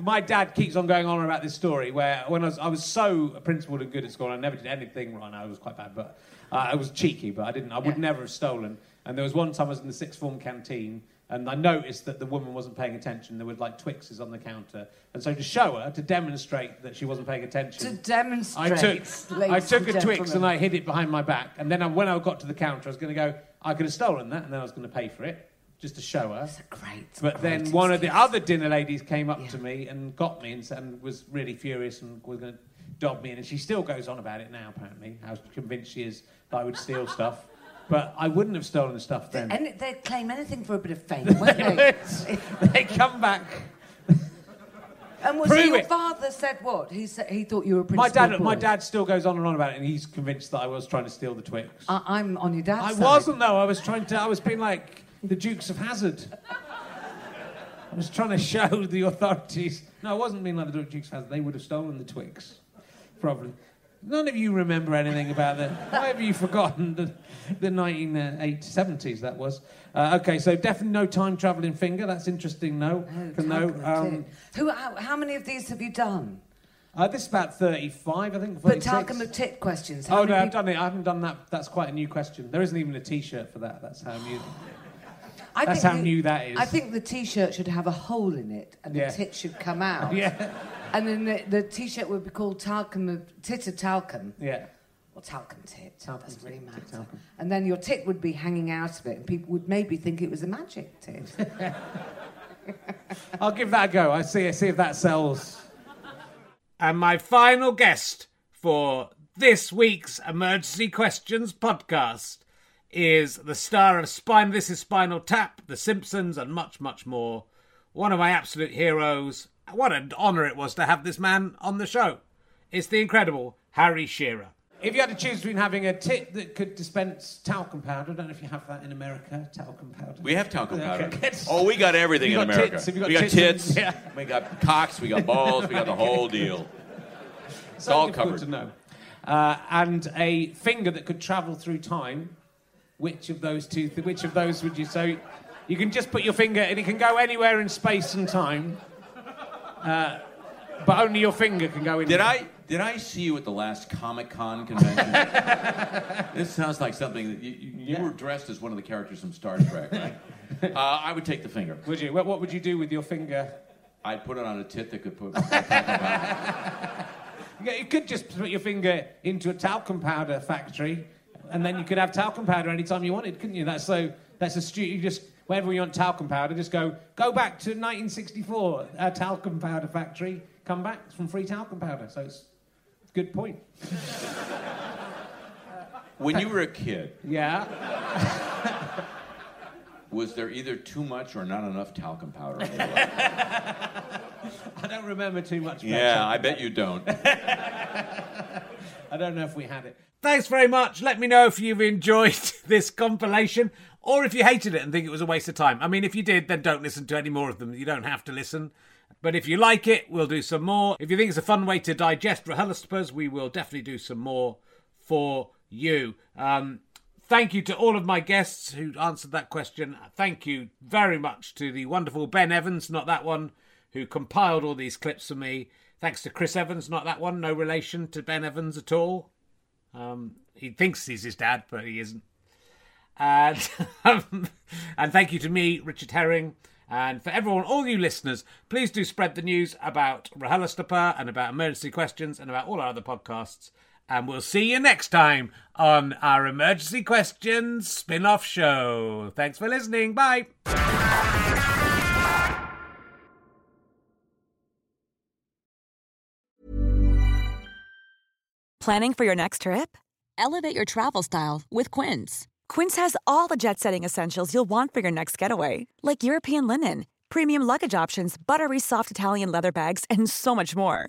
[0.00, 2.84] my dad keeps on going on about this story where when I was, I was
[2.84, 5.34] so principled and good at school, I never did anything wrong.
[5.34, 6.18] I was quite bad, but
[6.52, 7.72] uh, I was cheeky, but I didn't.
[7.72, 8.78] I would never have stolen.
[9.06, 11.02] And there was one time I was in the sixth form canteen.
[11.30, 13.38] And I noticed that the woman wasn't paying attention.
[13.38, 16.94] There were like Twixes on the counter, and so to show her, to demonstrate that
[16.94, 18.72] she wasn't paying attention, to demonstrate.
[18.72, 21.48] I took, I took a Twix and I hid it behind my back.
[21.56, 23.72] And then I, when I got to the counter, I was going to go, I
[23.72, 25.50] could have stolen that, and then I was going to pay for it,
[25.84, 26.46] just to show her.
[26.46, 27.06] That's great.
[27.20, 30.40] But then great one of the other dinner ladies came up to me and got
[30.40, 32.58] me and, and was really furious and was going to
[32.98, 33.36] dob me in.
[33.36, 36.64] And she still goes on about it now, apparently, how convinced she is that I
[36.64, 37.46] would steal stuff.
[37.86, 39.52] But I wouldn't have stolen the stuff then.
[39.52, 41.94] And they'd claim anything for a bit of fame, wouldn't they?
[42.72, 43.44] they come back.
[45.22, 45.86] and was Prove your it.
[45.86, 46.90] father said what?
[46.90, 49.36] He said he thought you were a My principal dad, my dad still goes on
[49.36, 51.84] and on about it, and he's convinced that I was trying to steal the Twix.
[51.86, 53.02] I, I'm on your dad's I side.
[53.02, 53.58] wasn't though.
[53.58, 54.18] I was trying to.
[54.18, 56.22] I was being like the Dukes of Hazzard.
[56.50, 59.82] I was trying to show the authorities.
[60.02, 61.30] No, I wasn't being like the Dukes of Hazzard.
[61.30, 62.56] They would have stolen the Twix,
[63.20, 63.52] probably.
[64.06, 65.70] None of you remember anything about that.
[65.92, 67.10] Why have you forgotten the,
[67.60, 69.20] the 1970s?
[69.20, 69.62] That was
[69.94, 70.38] uh, okay.
[70.38, 72.04] So definitely no time traveling finger.
[72.04, 72.78] That's interesting.
[72.78, 73.06] No,
[73.38, 73.70] know.
[73.70, 74.24] Talcum Um.
[74.56, 74.70] Who?
[74.70, 76.40] How, how many of these have you done?
[76.96, 78.54] uh, this is about 35, I think.
[78.62, 78.84] But 36.
[78.84, 80.06] talcum of tit questions.
[80.06, 80.76] How Oh no, I've people- done it.
[80.78, 81.38] I haven't done that.
[81.50, 82.50] That's quite a new question.
[82.50, 83.80] There isn't even a T-shirt for that.
[83.80, 84.38] That's how new.
[85.56, 86.56] I That's think how the- new that is.
[86.58, 89.10] I think the T-shirt should have a hole in it, and Yeah.
[89.10, 90.12] the tit should come out.
[90.22, 90.52] Yeah.
[90.92, 94.32] And then the, the T-shirt would be called talcum of tit of talcum.
[94.40, 94.66] Yeah.
[95.16, 95.92] Or talcum tit.
[96.04, 97.06] Doesn't really matter.
[97.38, 100.22] And then your tit would be hanging out of it, and people would maybe think
[100.22, 101.32] it was a magic tit.
[103.40, 104.10] I'll give that a go.
[104.12, 104.48] I see.
[104.48, 105.60] I See if that sells.
[106.80, 112.38] And my final guest for this week's Emergency Questions podcast
[112.94, 114.50] is the star of Spine.
[114.50, 117.44] This is Spinal Tap, The Simpsons, and much, much more.
[117.92, 119.48] One of my absolute heroes.
[119.72, 122.18] What an honour it was to have this man on the show.
[122.70, 124.48] It's the incredible Harry Shearer.
[124.82, 128.14] If you had to choose between having a tit that could dispense talcum powder, I
[128.14, 129.48] don't know if you have that in America.
[129.56, 130.14] Talcum powder.
[130.20, 131.04] We have talcum powder.
[131.04, 131.30] Okay.
[131.48, 132.76] Oh, we got everything You in got America.
[132.76, 132.86] tits?
[132.86, 133.34] Have you got we got tits
[133.68, 133.76] tits.
[133.76, 133.94] yeah.
[134.14, 135.00] We got cocks.
[135.00, 135.66] We got balls.
[135.68, 136.68] we got the whole deal.
[137.76, 138.40] It's all difficult covered.
[138.44, 138.70] to know.
[139.24, 142.36] Uh, and a finger that could travel through time.
[143.04, 143.90] Which of those two?
[143.90, 145.18] Th- which of those would you say?
[145.66, 148.78] You can just put your finger, and it can go anywhere in space and time.
[149.82, 150.20] Uh,
[150.86, 152.08] but only your finger can go in.
[152.08, 155.12] Did I did I see you at the last Comic Con convention?
[156.34, 159.20] this sounds like something that you, you, you were dressed as one of the characters
[159.20, 160.14] from Star Trek, right?
[160.74, 161.76] uh, I would take the finger.
[161.86, 162.10] Would you?
[162.10, 163.52] What, what would you do with your finger?
[164.02, 165.34] I'd put it on a tit that could put.
[167.64, 171.06] Yeah, you could just put your finger into a talcum powder factory,
[171.50, 173.64] and then you could have talcum powder anytime you wanted, couldn't you?
[173.64, 174.12] That's so.
[174.38, 177.70] That's a stu- You just whenever you want talcum powder, just go go back to
[177.70, 180.42] 1964, a uh, talcum powder factory.
[180.64, 182.08] Come back it's from free talcum powder.
[182.08, 182.44] So it's
[183.08, 183.58] a good point.
[186.18, 189.04] when you were a kid, Yeah.
[190.14, 192.64] was there either too much or not enough talcum powder?
[192.64, 193.10] in your life?
[194.82, 195.82] I don't remember too much.
[195.82, 197.08] About yeah, I bet you don't.
[197.08, 198.62] I
[199.16, 199.96] don't know if we had it.
[200.22, 201.02] Thanks very much.
[201.02, 202.32] Let me know if you've enjoyed
[202.66, 205.78] this compilation or if you hated it and think it was a waste of time.
[205.80, 207.74] I mean, if you did, then don't listen to any more of them.
[207.74, 208.72] You don't have to listen.
[209.22, 210.96] But if you like it, we'll do some more.
[211.00, 214.18] If you think it's a fun way to digest RHLSTPs, we will definitely do some
[214.18, 214.58] more
[214.98, 216.14] for you.
[216.36, 216.80] Um,
[217.34, 219.96] thank you to all of my guests who answered that question.
[220.14, 223.50] Thank you very much to the wonderful Ben Evans, not that one,
[223.92, 225.68] who compiled all these clips for me.
[226.00, 229.30] Thanks to Chris Evans, not that one, no relation to Ben Evans at all.
[229.92, 232.22] Um, he thinks he's his dad, but he isn't.
[233.16, 233.68] And,
[234.04, 234.46] um,
[234.96, 236.54] and thank you to me, Richard Herring.
[236.88, 241.50] And for everyone, all you listeners, please do spread the news about RHLSTP and about
[241.50, 243.72] emergency questions and about all our other podcasts.
[244.08, 249.32] And we'll see you next time on our Emergency Questions spin off show.
[249.34, 250.12] Thanks for listening.
[250.12, 250.46] Bye.
[258.80, 259.96] Planning for your next trip?
[260.36, 262.46] Elevate your travel style with Quince.
[262.68, 266.66] Quince has all the jet setting essentials you'll want for your next getaway, like European
[266.66, 271.08] linen, premium luggage options, buttery soft Italian leather bags, and so much more.